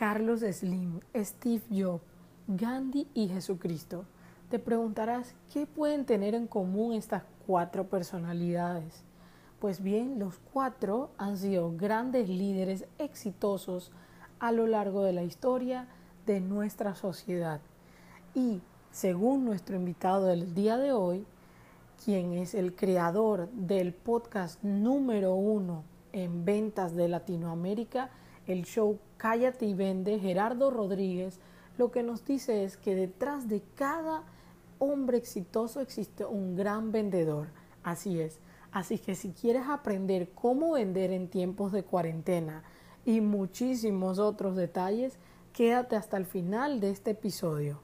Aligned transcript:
Carlos 0.00 0.40
Slim, 0.40 1.00
Steve 1.14 1.60
Jobs, 1.70 2.02
Gandhi 2.46 3.06
y 3.12 3.28
Jesucristo. 3.28 4.06
Te 4.48 4.58
preguntarás, 4.58 5.34
¿qué 5.52 5.66
pueden 5.66 6.06
tener 6.06 6.34
en 6.34 6.46
común 6.46 6.94
estas 6.94 7.22
cuatro 7.46 7.86
personalidades? 7.86 9.04
Pues 9.58 9.82
bien, 9.82 10.18
los 10.18 10.38
cuatro 10.54 11.10
han 11.18 11.36
sido 11.36 11.76
grandes 11.76 12.30
líderes 12.30 12.86
exitosos 12.96 13.92
a 14.38 14.52
lo 14.52 14.66
largo 14.66 15.04
de 15.04 15.12
la 15.12 15.22
historia 15.22 15.86
de 16.24 16.40
nuestra 16.40 16.94
sociedad. 16.94 17.60
Y 18.34 18.62
según 18.90 19.44
nuestro 19.44 19.76
invitado 19.76 20.24
del 20.24 20.54
día 20.54 20.78
de 20.78 20.92
hoy, 20.92 21.26
quien 22.02 22.32
es 22.32 22.54
el 22.54 22.74
creador 22.74 23.50
del 23.50 23.92
podcast 23.92 24.62
número 24.62 25.34
uno 25.34 25.84
en 26.12 26.46
ventas 26.46 26.96
de 26.96 27.06
Latinoamérica, 27.06 28.08
el 28.46 28.64
show 28.64 28.98
Cállate 29.20 29.66
y 29.66 29.74
Vende, 29.74 30.18
Gerardo 30.18 30.70
Rodríguez, 30.70 31.40
lo 31.76 31.90
que 31.90 32.02
nos 32.02 32.24
dice 32.24 32.64
es 32.64 32.78
que 32.78 32.94
detrás 32.94 33.48
de 33.48 33.62
cada 33.74 34.22
hombre 34.78 35.18
exitoso 35.18 35.82
existe 35.82 36.24
un 36.24 36.56
gran 36.56 36.90
vendedor. 36.90 37.48
Así 37.82 38.18
es. 38.18 38.40
Así 38.72 38.98
que 38.98 39.14
si 39.14 39.32
quieres 39.32 39.64
aprender 39.68 40.30
cómo 40.30 40.72
vender 40.72 41.10
en 41.10 41.28
tiempos 41.28 41.70
de 41.70 41.82
cuarentena 41.82 42.62
y 43.04 43.20
muchísimos 43.20 44.18
otros 44.18 44.56
detalles, 44.56 45.18
quédate 45.52 45.96
hasta 45.96 46.16
el 46.16 46.24
final 46.24 46.80
de 46.80 46.88
este 46.88 47.10
episodio. 47.10 47.78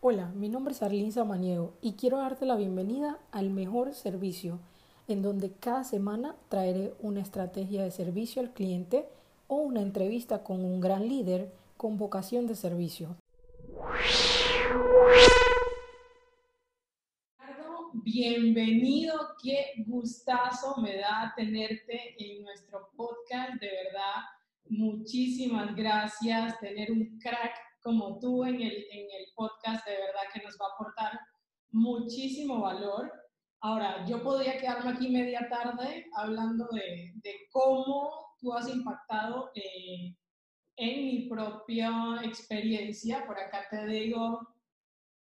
Hola, 0.00 0.32
mi 0.34 0.48
nombre 0.48 0.74
es 0.74 0.82
Arlene 0.82 1.12
Samaniego 1.12 1.74
y 1.80 1.92
quiero 1.92 2.18
darte 2.18 2.46
la 2.46 2.56
bienvenida 2.56 3.20
al 3.30 3.50
mejor 3.50 3.94
servicio, 3.94 4.58
en 5.08 5.22
donde 5.22 5.52
cada 5.52 5.84
semana 5.84 6.36
traeré 6.48 6.94
una 7.00 7.20
estrategia 7.20 7.82
de 7.82 7.90
servicio 7.90 8.40
al 8.40 8.52
cliente 8.52 9.06
o 9.48 9.56
una 9.56 9.82
entrevista 9.82 10.42
con 10.42 10.64
un 10.64 10.80
gran 10.80 11.08
líder 11.08 11.52
con 11.76 11.98
vocación 11.98 12.46
de 12.46 12.54
servicio. 12.54 13.16
Bienvenido, 17.92 19.14
qué 19.42 19.84
gustazo 19.86 20.76
me 20.80 20.96
da 20.96 21.32
tenerte 21.36 22.14
en 22.18 22.42
nuestro 22.42 22.90
podcast, 22.96 23.54
de 23.60 23.68
verdad, 23.68 24.22
muchísimas 24.68 25.74
gracias, 25.74 26.58
tener 26.60 26.90
un 26.90 27.18
crack 27.18 27.52
como 27.82 28.18
tú 28.18 28.44
en 28.44 28.56
el, 28.56 28.86
en 28.90 29.06
el 29.10 29.26
podcast, 29.34 29.86
de 29.86 29.92
verdad 29.92 30.22
que 30.32 30.42
nos 30.42 30.54
va 30.54 30.66
a 30.66 30.74
aportar 30.74 31.20
muchísimo 31.70 32.60
valor. 32.60 33.12
Ahora, 33.64 34.04
yo 34.04 34.22
podría 34.22 34.58
quedarme 34.58 34.90
aquí 34.90 35.08
media 35.08 35.48
tarde 35.48 36.06
hablando 36.12 36.68
de, 36.70 37.12
de 37.14 37.48
cómo 37.50 38.36
tú 38.38 38.52
has 38.52 38.68
impactado 38.68 39.52
eh, 39.54 40.14
en 40.76 41.06
mi 41.06 41.28
propia 41.30 42.20
experiencia. 42.24 43.26
Por 43.26 43.38
acá 43.38 43.66
te 43.70 43.86
digo, 43.86 44.46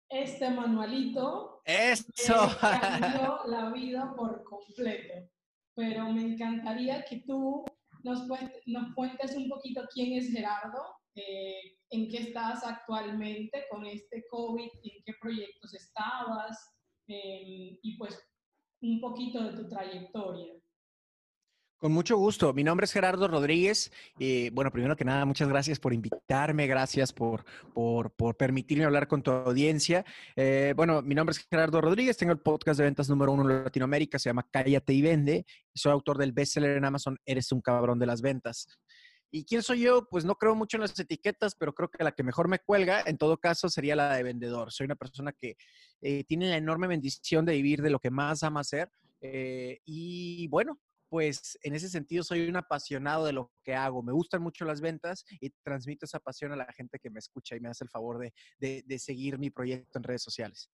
este 0.10 0.50
manualito 0.50 1.62
¡Eso! 1.66 2.50
cambió 2.60 3.42
la 3.46 3.70
vida 3.70 4.12
por 4.18 4.44
completo. 4.44 5.30
Pero 5.76 6.12
me 6.12 6.24
encantaría 6.24 7.06
que 7.06 7.18
tú 7.28 7.64
nos, 8.02 8.24
nos 8.66 8.96
cuentes 8.96 9.36
un 9.36 9.48
poquito 9.48 9.84
quién 9.94 10.14
es 10.14 10.32
Gerardo, 10.32 10.82
eh, 11.14 11.78
en 11.92 12.10
qué 12.10 12.18
estás 12.18 12.64
actualmente 12.64 13.66
con 13.70 13.86
este 13.86 14.26
COVID, 14.32 14.72
en 14.82 15.04
qué 15.06 15.14
proyectos 15.22 15.76
estabas 15.76 16.75
em, 17.08 17.78
y 17.82 17.98
pues 17.98 18.20
un 18.82 19.02
poquito 19.02 19.44
de 19.44 19.58
tu 19.58 19.68
trayectoria. 19.68 20.54
Con 21.78 21.92
mucho 21.92 22.18
gusto. 22.18 22.54
Mi 22.54 22.64
nombre 22.64 22.86
es 22.86 22.94
Gerardo 22.94 23.28
Rodríguez. 23.28 23.92
y 24.18 24.50
bueno, 24.50 24.72
primero 24.72 24.96
que 24.96 25.04
nada, 25.04 25.26
muchas 25.26 25.50
gracias 25.50 25.80
por 25.80 25.94
invitarme, 25.94 26.68
gracias 26.68 27.12
por, 27.12 27.44
por, 27.74 28.12
por 28.12 28.38
permitirme 28.38 28.86
hablar 28.86 29.08
con 29.08 29.22
tu 29.22 29.30
audiencia. 29.32 30.06
Eh, 30.36 30.74
bueno, 30.76 31.02
mi 31.02 31.14
nombre 31.14 31.34
es 31.34 31.46
Gerardo 31.48 31.82
Rodríguez, 31.82 32.18
tengo 32.18 32.32
el 32.32 32.40
podcast 32.40 32.80
de 32.80 32.86
ventas 32.86 33.10
número 33.10 33.34
uno 33.34 33.44
en 33.44 33.66
Latinoamérica, 33.66 34.18
se 34.18 34.30
llama 34.30 34.48
Cállate 34.50 34.94
y 34.94 35.02
Vende. 35.02 35.46
Soy 35.74 35.92
autor 35.92 36.18
del 36.18 36.32
bestseller 36.32 36.78
en 36.78 36.86
Amazon, 36.86 37.18
Eres 37.26 37.52
un 37.52 37.62
cabrón 37.62 38.00
de 38.00 38.06
las 38.06 38.22
ventas. 38.22 38.68
¿Y 39.36 39.44
quién 39.44 39.62
soy 39.62 39.82
yo? 39.82 40.08
Pues 40.10 40.24
no 40.24 40.36
creo 40.36 40.56
mucho 40.56 40.78
en 40.78 40.82
las 40.84 40.98
etiquetas, 40.98 41.56
pero 41.56 41.76
creo 41.76 41.90
que 41.90 42.02
la 42.06 42.14
que 42.14 42.24
mejor 42.24 42.48
me 42.48 42.60
cuelga, 42.60 43.04
en 43.06 43.18
todo 43.18 43.38
caso, 43.38 43.68
sería 43.68 43.94
la 43.94 44.16
de 44.16 44.24
vendedor. 44.24 44.72
Soy 44.72 44.86
una 44.86 44.96
persona 44.96 45.34
que 45.34 45.58
eh, 46.00 46.24
tiene 46.24 46.50
la 46.50 46.56
enorme 46.56 46.88
bendición 46.88 47.46
de 47.46 47.52
vivir 47.52 47.82
de 47.82 47.90
lo 47.90 48.00
que 48.00 48.12
más 48.12 48.44
ama 48.44 48.62
hacer. 48.62 48.90
Eh, 49.20 49.82
y 49.84 50.48
bueno, 50.48 50.80
pues 51.10 51.60
en 51.64 51.76
ese 51.76 51.90
sentido 51.90 52.24
soy 52.24 52.48
un 52.48 52.56
apasionado 52.56 53.26
de 53.26 53.34
lo 53.34 53.52
que 53.62 53.76
hago. 53.76 54.02
Me 54.04 54.14
gustan 54.14 54.42
mucho 54.42 54.64
las 54.64 54.80
ventas 54.80 55.26
y 55.42 55.50
transmito 55.66 56.06
esa 56.06 56.22
pasión 56.22 56.54
a 56.54 56.56
la 56.56 56.72
gente 56.72 56.98
que 56.98 57.10
me 57.10 57.20
escucha 57.20 57.58
y 57.58 57.60
me 57.60 57.68
hace 57.68 57.84
el 57.84 57.90
favor 57.90 58.20
de, 58.20 58.84
de 58.86 59.00
seguir 59.00 59.38
mi 59.38 59.50
proyecto 59.50 60.00
en 60.00 60.04
redes 60.04 60.24
sociales. 60.24 60.70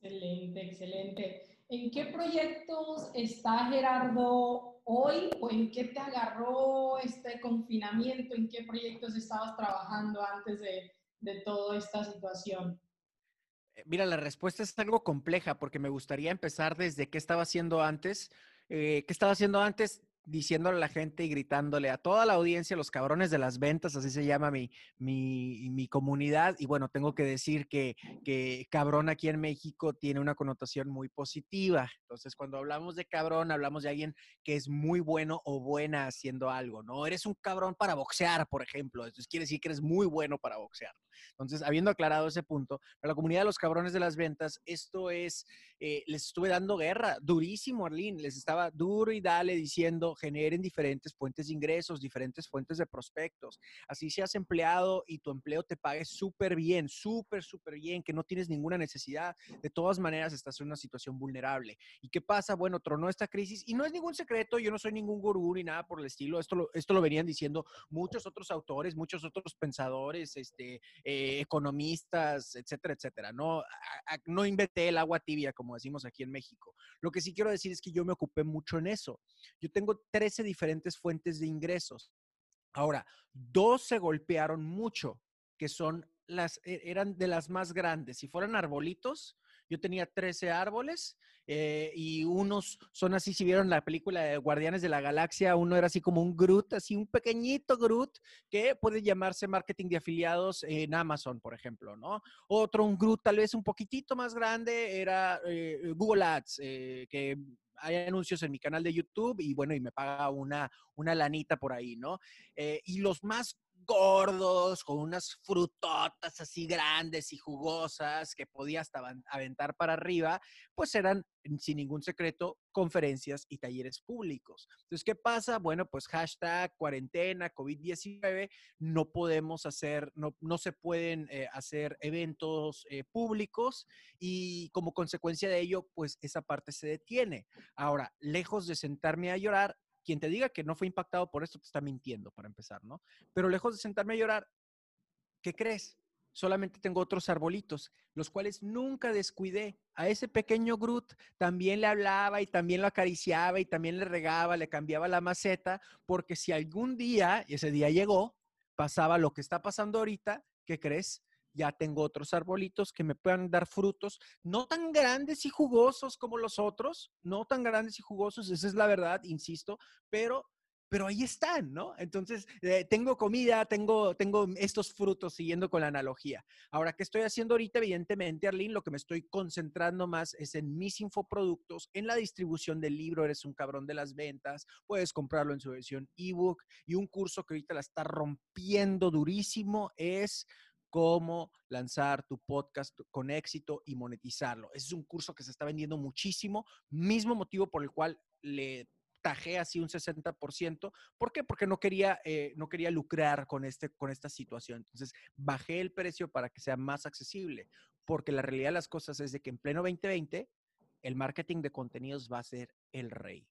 Excelente, 0.00 0.62
excelente. 0.62 1.59
¿En 1.72 1.88
qué 1.92 2.06
proyectos 2.06 3.12
está 3.14 3.66
Gerardo 3.70 4.82
hoy 4.82 5.30
o 5.40 5.52
en 5.52 5.70
qué 5.70 5.84
te 5.84 6.00
agarró 6.00 6.98
este 6.98 7.38
confinamiento? 7.40 8.34
¿En 8.34 8.48
qué 8.48 8.64
proyectos 8.64 9.14
estabas 9.14 9.56
trabajando 9.56 10.20
antes 10.20 10.60
de, 10.60 10.90
de 11.20 11.42
toda 11.42 11.78
esta 11.78 12.02
situación? 12.02 12.80
Eh, 13.76 13.84
mira, 13.86 14.04
la 14.04 14.16
respuesta 14.16 14.64
es 14.64 14.76
algo 14.80 15.04
compleja 15.04 15.60
porque 15.60 15.78
me 15.78 15.88
gustaría 15.88 16.32
empezar 16.32 16.76
desde 16.76 17.08
qué 17.08 17.18
estaba 17.18 17.42
haciendo 17.42 17.80
antes. 17.80 18.32
Eh, 18.68 19.04
¿Qué 19.06 19.12
estaba 19.12 19.30
haciendo 19.30 19.60
antes? 19.60 20.02
Diciéndole 20.24 20.76
a 20.76 20.80
la 20.80 20.88
gente 20.88 21.24
y 21.24 21.28
gritándole 21.28 21.90
a 21.90 21.98
toda 21.98 22.26
la 22.26 22.34
audiencia, 22.34 22.76
los 22.76 22.90
cabrones 22.90 23.30
de 23.30 23.38
las 23.38 23.58
ventas, 23.58 23.96
así 23.96 24.10
se 24.10 24.24
llama 24.24 24.50
mi, 24.50 24.70
mi, 24.98 25.88
comunidad. 25.88 26.54
Y 26.58 26.66
bueno, 26.66 26.88
tengo 26.88 27.14
que 27.14 27.24
decir 27.24 27.66
que, 27.68 27.96
que, 28.24 28.66
cabrón 28.70 29.08
aquí 29.08 29.28
en 29.28 29.40
México 29.40 29.92
tiene 29.92 30.20
una 30.20 30.34
connotación 30.34 30.88
muy 30.88 31.08
positiva. 31.08 31.90
Entonces, 32.02 32.36
cuando 32.36 32.58
hablamos 32.58 32.96
de 32.96 33.04
cabrón, 33.04 33.50
hablamos 33.50 33.82
de 33.82 33.90
alguien 33.90 34.14
que 34.44 34.56
es 34.56 34.68
muy 34.68 35.00
bueno 35.00 35.40
o 35.44 35.60
buena 35.60 36.06
haciendo 36.06 36.50
algo, 36.50 36.82
¿no? 36.82 37.06
Eres 37.06 37.26
un 37.26 37.34
cabrón 37.40 37.74
para 37.74 37.94
boxear, 37.94 38.46
por 38.48 38.62
ejemplo. 38.62 39.04
Entonces, 39.04 39.26
quiere 39.26 39.44
decir 39.44 39.60
que 39.60 39.68
eres 39.68 39.80
muy 39.80 40.06
bueno 40.06 40.38
para 40.38 40.58
boxear. 40.58 40.92
Entonces, 41.32 41.62
habiendo 41.62 41.90
aclarado 41.90 42.28
ese 42.28 42.42
punto, 42.42 42.80
para 43.00 43.12
la 43.12 43.14
comunidad 43.14 43.40
de 43.40 43.46
los 43.46 43.58
cabrones 43.58 43.92
de 43.92 44.00
las 44.00 44.16
ventas, 44.16 44.60
esto 44.64 45.10
es, 45.10 45.46
eh, 45.80 46.02
les 46.06 46.26
estuve 46.26 46.48
dando 46.48 46.76
guerra, 46.76 47.16
durísimo, 47.20 47.86
Arlene, 47.86 48.22
les 48.22 48.36
estaba 48.36 48.70
duro 48.70 49.12
y 49.12 49.20
dale 49.20 49.54
diciendo, 49.54 50.09
generen 50.14 50.60
diferentes 50.60 51.14
fuentes 51.14 51.48
de 51.48 51.54
ingresos, 51.54 52.00
diferentes 52.00 52.48
fuentes 52.48 52.78
de 52.78 52.86
prospectos. 52.86 53.58
Así 53.88 54.10
seas 54.10 54.34
empleado 54.34 55.04
y 55.06 55.18
tu 55.18 55.30
empleo 55.30 55.62
te 55.62 55.76
pague 55.76 56.04
súper 56.04 56.56
bien, 56.56 56.88
súper, 56.88 57.42
súper 57.42 57.74
bien, 57.74 58.02
que 58.02 58.12
no 58.12 58.24
tienes 58.24 58.48
ninguna 58.48 58.78
necesidad, 58.78 59.36
de 59.62 59.70
todas 59.70 59.98
maneras 59.98 60.32
estás 60.32 60.60
en 60.60 60.66
una 60.66 60.76
situación 60.76 61.18
vulnerable. 61.18 61.78
¿Y 62.00 62.08
qué 62.08 62.20
pasa? 62.20 62.54
Bueno, 62.54 62.80
tronó 62.80 63.08
esta 63.08 63.28
crisis 63.28 63.62
y 63.66 63.74
no 63.74 63.84
es 63.84 63.92
ningún 63.92 64.14
secreto, 64.14 64.58
yo 64.58 64.70
no 64.70 64.78
soy 64.78 64.92
ningún 64.92 65.20
gurú 65.20 65.54
ni 65.54 65.64
nada 65.64 65.86
por 65.86 66.00
el 66.00 66.06
estilo, 66.06 66.40
esto 66.40 66.56
lo, 66.56 66.70
esto 66.74 66.94
lo 66.94 67.00
venían 67.00 67.26
diciendo 67.26 67.64
muchos 67.88 68.26
otros 68.26 68.50
autores, 68.50 68.96
muchos 68.96 69.24
otros 69.24 69.54
pensadores, 69.54 70.36
este, 70.36 70.80
eh, 71.04 71.40
economistas, 71.40 72.54
etcétera, 72.54 72.94
etcétera. 72.94 73.32
No, 73.32 73.62
no 74.26 74.46
inventé 74.46 74.88
el 74.88 74.98
agua 74.98 75.20
tibia, 75.20 75.52
como 75.52 75.74
decimos 75.74 76.04
aquí 76.04 76.22
en 76.22 76.30
México. 76.30 76.74
Lo 77.00 77.10
que 77.10 77.20
sí 77.20 77.34
quiero 77.34 77.50
decir 77.50 77.72
es 77.72 77.80
que 77.80 77.92
yo 77.92 78.04
me 78.04 78.12
ocupé 78.12 78.44
mucho 78.44 78.78
en 78.78 78.86
eso. 78.86 79.20
Yo 79.60 79.70
tengo 79.70 79.99
13 80.10 80.42
diferentes 80.42 80.98
fuentes 80.98 81.40
de 81.40 81.46
ingresos. 81.46 82.12
Ahora, 82.72 83.04
dos 83.32 83.82
se 83.86 83.98
golpearon 83.98 84.64
mucho, 84.64 85.20
que 85.58 85.68
son 85.68 86.06
las, 86.26 86.60
e, 86.64 86.82
eran 86.84 87.18
de 87.18 87.26
las 87.26 87.50
más 87.50 87.72
grandes. 87.72 88.18
Si 88.18 88.28
fueran 88.28 88.54
arbolitos, 88.54 89.36
yo 89.68 89.80
tenía 89.80 90.06
13 90.06 90.50
árboles 90.50 91.16
eh, 91.46 91.92
y 91.94 92.24
unos 92.24 92.78
son 92.92 93.14
así, 93.14 93.32
si 93.34 93.44
vieron 93.44 93.70
la 93.70 93.84
película 93.84 94.22
de 94.22 94.36
Guardianes 94.36 94.82
de 94.82 94.88
la 94.88 95.00
Galaxia, 95.00 95.56
uno 95.56 95.76
era 95.76 95.86
así 95.86 96.00
como 96.00 96.22
un 96.22 96.36
Groot, 96.36 96.74
así 96.74 96.96
un 96.96 97.06
pequeñito 97.06 97.76
Groot 97.78 98.18
que 98.48 98.76
puede 98.76 99.02
llamarse 99.02 99.48
marketing 99.48 99.88
de 99.88 99.96
afiliados 99.96 100.64
en 100.64 100.94
Amazon, 100.94 101.40
por 101.40 101.54
ejemplo, 101.54 101.96
¿no? 101.96 102.20
Otro, 102.48 102.84
un 102.84 102.98
Groot 102.98 103.22
tal 103.22 103.36
vez 103.36 103.54
un 103.54 103.62
poquitito 103.62 104.14
más 104.16 104.34
grande, 104.34 105.00
era 105.00 105.40
eh, 105.46 105.92
Google 105.96 106.24
Ads, 106.24 106.60
eh, 106.62 107.06
que 107.08 107.36
hay 107.80 107.96
anuncios 107.96 108.42
en 108.42 108.52
mi 108.52 108.58
canal 108.58 108.82
de 108.82 108.92
YouTube 108.92 109.40
y 109.40 109.54
bueno, 109.54 109.74
y 109.74 109.80
me 109.80 109.92
paga 109.92 110.30
una, 110.30 110.70
una 110.96 111.14
lanita 111.14 111.56
por 111.56 111.72
ahí, 111.72 111.96
¿no? 111.96 112.18
y 112.56 112.98
los 113.00 113.24
más 113.24 113.58
gordos, 113.86 114.84
con 114.84 114.98
unas 114.98 115.38
frutotas 115.42 116.40
así 116.40 116.66
grandes 116.66 117.32
y 117.32 117.38
jugosas 117.38 118.34
que 118.34 118.46
podía 118.46 118.80
hasta 118.80 119.00
aventar 119.26 119.74
para 119.74 119.94
arriba, 119.94 120.40
pues 120.74 120.94
eran, 120.94 121.24
sin 121.58 121.76
ningún 121.76 122.02
secreto, 122.02 122.58
conferencias 122.72 123.46
y 123.48 123.58
talleres 123.58 124.00
públicos. 124.00 124.68
Entonces, 124.82 125.04
¿qué 125.04 125.14
pasa? 125.14 125.58
Bueno, 125.58 125.86
pues 125.86 126.06
hashtag 126.06 126.72
cuarentena, 126.76 127.52
COVID-19, 127.52 128.50
no 128.78 129.10
podemos 129.10 129.66
hacer, 129.66 130.12
no, 130.14 130.36
no 130.40 130.58
se 130.58 130.72
pueden 130.72 131.28
eh, 131.30 131.48
hacer 131.52 131.96
eventos 132.00 132.86
eh, 132.90 133.04
públicos 133.10 133.86
y 134.18 134.70
como 134.70 134.92
consecuencia 134.92 135.48
de 135.48 135.60
ello, 135.60 135.88
pues 135.94 136.18
esa 136.20 136.42
parte 136.42 136.72
se 136.72 136.86
detiene. 136.86 137.46
Ahora, 137.76 138.12
lejos 138.20 138.66
de 138.66 138.76
sentarme 138.76 139.30
a 139.30 139.36
llorar, 139.36 139.76
quien 140.10 140.18
te 140.18 140.28
diga 140.28 140.48
que 140.48 140.64
no 140.64 140.74
fue 140.74 140.88
impactado 140.88 141.30
por 141.30 141.44
esto 141.44 141.60
te 141.60 141.66
está 141.66 141.80
mintiendo, 141.80 142.32
para 142.32 142.48
empezar, 142.48 142.84
¿no? 142.84 143.00
Pero 143.32 143.48
lejos 143.48 143.76
de 143.76 143.80
sentarme 143.80 144.14
a 144.14 144.16
llorar, 144.16 144.48
¿qué 145.40 145.54
crees? 145.54 145.96
Solamente 146.32 146.80
tengo 146.80 147.00
otros 147.00 147.28
arbolitos, 147.28 147.92
los 148.14 148.28
cuales 148.28 148.60
nunca 148.60 149.12
descuidé. 149.12 149.78
A 149.94 150.08
ese 150.08 150.26
pequeño 150.26 150.78
Groot 150.78 151.14
también 151.36 151.80
le 151.80 151.86
hablaba 151.86 152.42
y 152.42 152.48
también 152.48 152.80
lo 152.80 152.88
acariciaba 152.88 153.60
y 153.60 153.66
también 153.66 153.98
le 153.98 154.04
regaba, 154.04 154.56
le 154.56 154.68
cambiaba 154.68 155.06
la 155.06 155.20
maceta, 155.20 155.80
porque 156.06 156.34
si 156.34 156.50
algún 156.50 156.96
día, 156.96 157.44
y 157.46 157.54
ese 157.54 157.70
día 157.70 157.88
llegó, 157.88 158.36
pasaba 158.74 159.16
lo 159.16 159.32
que 159.32 159.42
está 159.42 159.62
pasando 159.62 160.00
ahorita, 160.00 160.44
¿qué 160.64 160.80
crees? 160.80 161.22
Ya 161.52 161.72
tengo 161.72 162.02
otros 162.02 162.34
arbolitos 162.34 162.92
que 162.92 163.04
me 163.04 163.14
puedan 163.14 163.50
dar 163.50 163.66
frutos, 163.66 164.18
no 164.42 164.66
tan 164.66 164.92
grandes 164.92 165.44
y 165.46 165.50
jugosos 165.50 166.16
como 166.16 166.38
los 166.38 166.58
otros, 166.58 167.12
no 167.22 167.44
tan 167.44 167.62
grandes 167.62 167.98
y 167.98 168.02
jugosos, 168.02 168.50
esa 168.50 168.66
es 168.66 168.74
la 168.74 168.86
verdad, 168.86 169.20
insisto, 169.24 169.78
pero 170.08 170.44
pero 170.90 171.06
ahí 171.06 171.22
están, 171.22 171.72
¿no? 171.72 171.94
Entonces, 171.98 172.46
eh, 172.62 172.84
tengo 172.84 173.16
comida, 173.16 173.64
tengo, 173.64 174.16
tengo 174.16 174.48
estos 174.56 174.92
frutos, 174.92 175.34
siguiendo 175.34 175.70
con 175.70 175.82
la 175.82 175.86
analogía. 175.86 176.44
Ahora, 176.72 176.92
¿qué 176.92 177.04
estoy 177.04 177.22
haciendo 177.22 177.54
ahorita? 177.54 177.78
Evidentemente, 177.78 178.48
Arlene, 178.48 178.74
lo 178.74 178.82
que 178.82 178.90
me 178.90 178.96
estoy 178.96 179.22
concentrando 179.22 180.08
más 180.08 180.34
es 180.34 180.56
en 180.56 180.76
mis 180.76 181.00
infoproductos, 181.00 181.88
en 181.92 182.08
la 182.08 182.16
distribución 182.16 182.80
del 182.80 182.96
libro, 182.96 183.24
eres 183.24 183.44
un 183.44 183.54
cabrón 183.54 183.86
de 183.86 183.94
las 183.94 184.16
ventas, 184.16 184.66
puedes 184.84 185.12
comprarlo 185.12 185.52
en 185.52 185.60
su 185.60 185.70
versión 185.70 186.08
ebook 186.16 186.64
y 186.84 186.96
un 186.96 187.06
curso 187.06 187.44
que 187.44 187.54
ahorita 187.54 187.74
la 187.74 187.80
está 187.80 188.02
rompiendo 188.02 189.12
durísimo 189.12 189.92
es 189.96 190.44
cómo 190.90 191.50
lanzar 191.68 192.24
tu 192.24 192.38
podcast 192.38 192.98
con 193.10 193.30
éxito 193.30 193.82
y 193.86 193.94
monetizarlo. 193.94 194.70
Ese 194.74 194.88
es 194.88 194.92
un 194.92 195.04
curso 195.04 195.34
que 195.34 195.44
se 195.44 195.52
está 195.52 195.64
vendiendo 195.64 195.96
muchísimo, 195.96 196.66
mismo 196.90 197.34
motivo 197.34 197.70
por 197.70 197.82
el 197.82 197.90
cual 197.90 198.20
le 198.42 198.88
tajé 199.22 199.58
así 199.58 199.80
un 199.80 199.88
60%. 199.88 200.92
¿Por 201.18 201.32
qué? 201.32 201.44
Porque 201.44 201.66
no 201.66 201.78
quería, 201.78 202.20
eh, 202.24 202.52
no 202.56 202.68
quería 202.68 202.90
lucrar 202.90 203.46
con, 203.46 203.64
este, 203.64 203.90
con 203.90 204.10
esta 204.10 204.28
situación. 204.28 204.78
Entonces, 204.78 205.12
bajé 205.36 205.80
el 205.80 205.92
precio 205.92 206.28
para 206.28 206.48
que 206.48 206.60
sea 206.60 206.76
más 206.76 207.06
accesible, 207.06 207.68
porque 208.04 208.32
la 208.32 208.42
realidad 208.42 208.68
de 208.68 208.74
las 208.74 208.88
cosas 208.88 209.20
es 209.20 209.32
de 209.32 209.40
que 209.40 209.50
en 209.50 209.58
pleno 209.58 209.82
2020, 209.82 210.48
el 211.02 211.16
marketing 211.16 211.62
de 211.62 211.70
contenidos 211.70 212.28
va 212.30 212.38
a 212.38 212.44
ser 212.44 212.74
el 212.92 213.10
rey. 213.10 213.46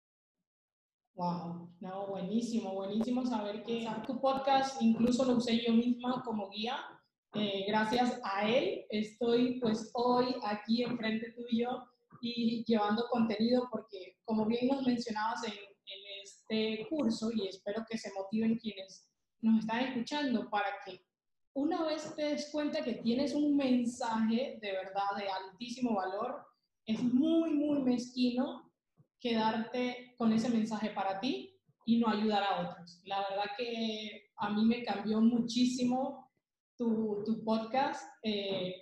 Wow, 1.15 1.75
no, 1.79 2.07
buenísimo, 2.07 2.75
buenísimo 2.75 3.25
saber 3.25 3.63
que 3.63 3.87
tu 4.05 4.21
podcast 4.21 4.79
incluso 4.83 5.25
lo 5.25 5.37
usé 5.37 5.65
yo 5.65 5.73
misma 5.73 6.21
como 6.23 6.47
guía 6.51 6.77
eh, 7.33 7.65
gracias 7.67 8.19
a 8.23 8.49
él 8.49 8.85
estoy 8.89 9.59
pues 9.59 9.91
hoy 9.93 10.35
aquí 10.43 10.83
enfrente 10.83 11.33
tuyo 11.33 11.83
y 12.21 12.63
llevando 12.65 13.05
contenido 13.11 13.67
porque 13.71 14.17
como 14.25 14.45
bien 14.45 14.67
nos 14.67 14.85
mencionabas 14.85 15.43
en, 15.45 15.53
en 15.53 16.23
este 16.23 16.87
curso 16.89 17.29
y 17.33 17.47
espero 17.47 17.83
que 17.89 17.97
se 17.97 18.11
motiven 18.13 18.57
quienes 18.57 19.09
nos 19.41 19.59
están 19.59 19.79
escuchando 19.81 20.49
para 20.49 20.67
que 20.85 21.01
una 21.57 21.83
vez 21.85 22.15
te 22.15 22.23
des 22.23 22.51
cuenta 22.51 22.83
que 22.83 22.93
tienes 22.93 23.33
un 23.33 23.57
mensaje 23.57 24.59
de 24.61 24.71
verdad 24.73 25.17
de 25.17 25.27
altísimo 25.27 25.95
valor, 25.95 26.45
es 26.85 27.01
muy, 27.01 27.49
muy 27.49 27.81
mezquino 27.81 28.71
quedarte 29.19 30.13
con 30.19 30.31
ese 30.33 30.49
mensaje 30.49 30.91
para 30.91 31.19
ti 31.19 31.59
y 31.87 31.97
no 31.97 32.09
ayudar 32.09 32.43
a 32.43 32.61
otros. 32.61 33.01
La 33.05 33.27
verdad 33.27 33.45
que 33.57 34.29
a 34.37 34.51
mí 34.51 34.65
me 34.65 34.83
cambió 34.83 35.19
muchísimo 35.19 36.26
tu, 36.77 37.23
tu 37.25 37.43
podcast. 37.43 38.03
Eh, 38.23 38.75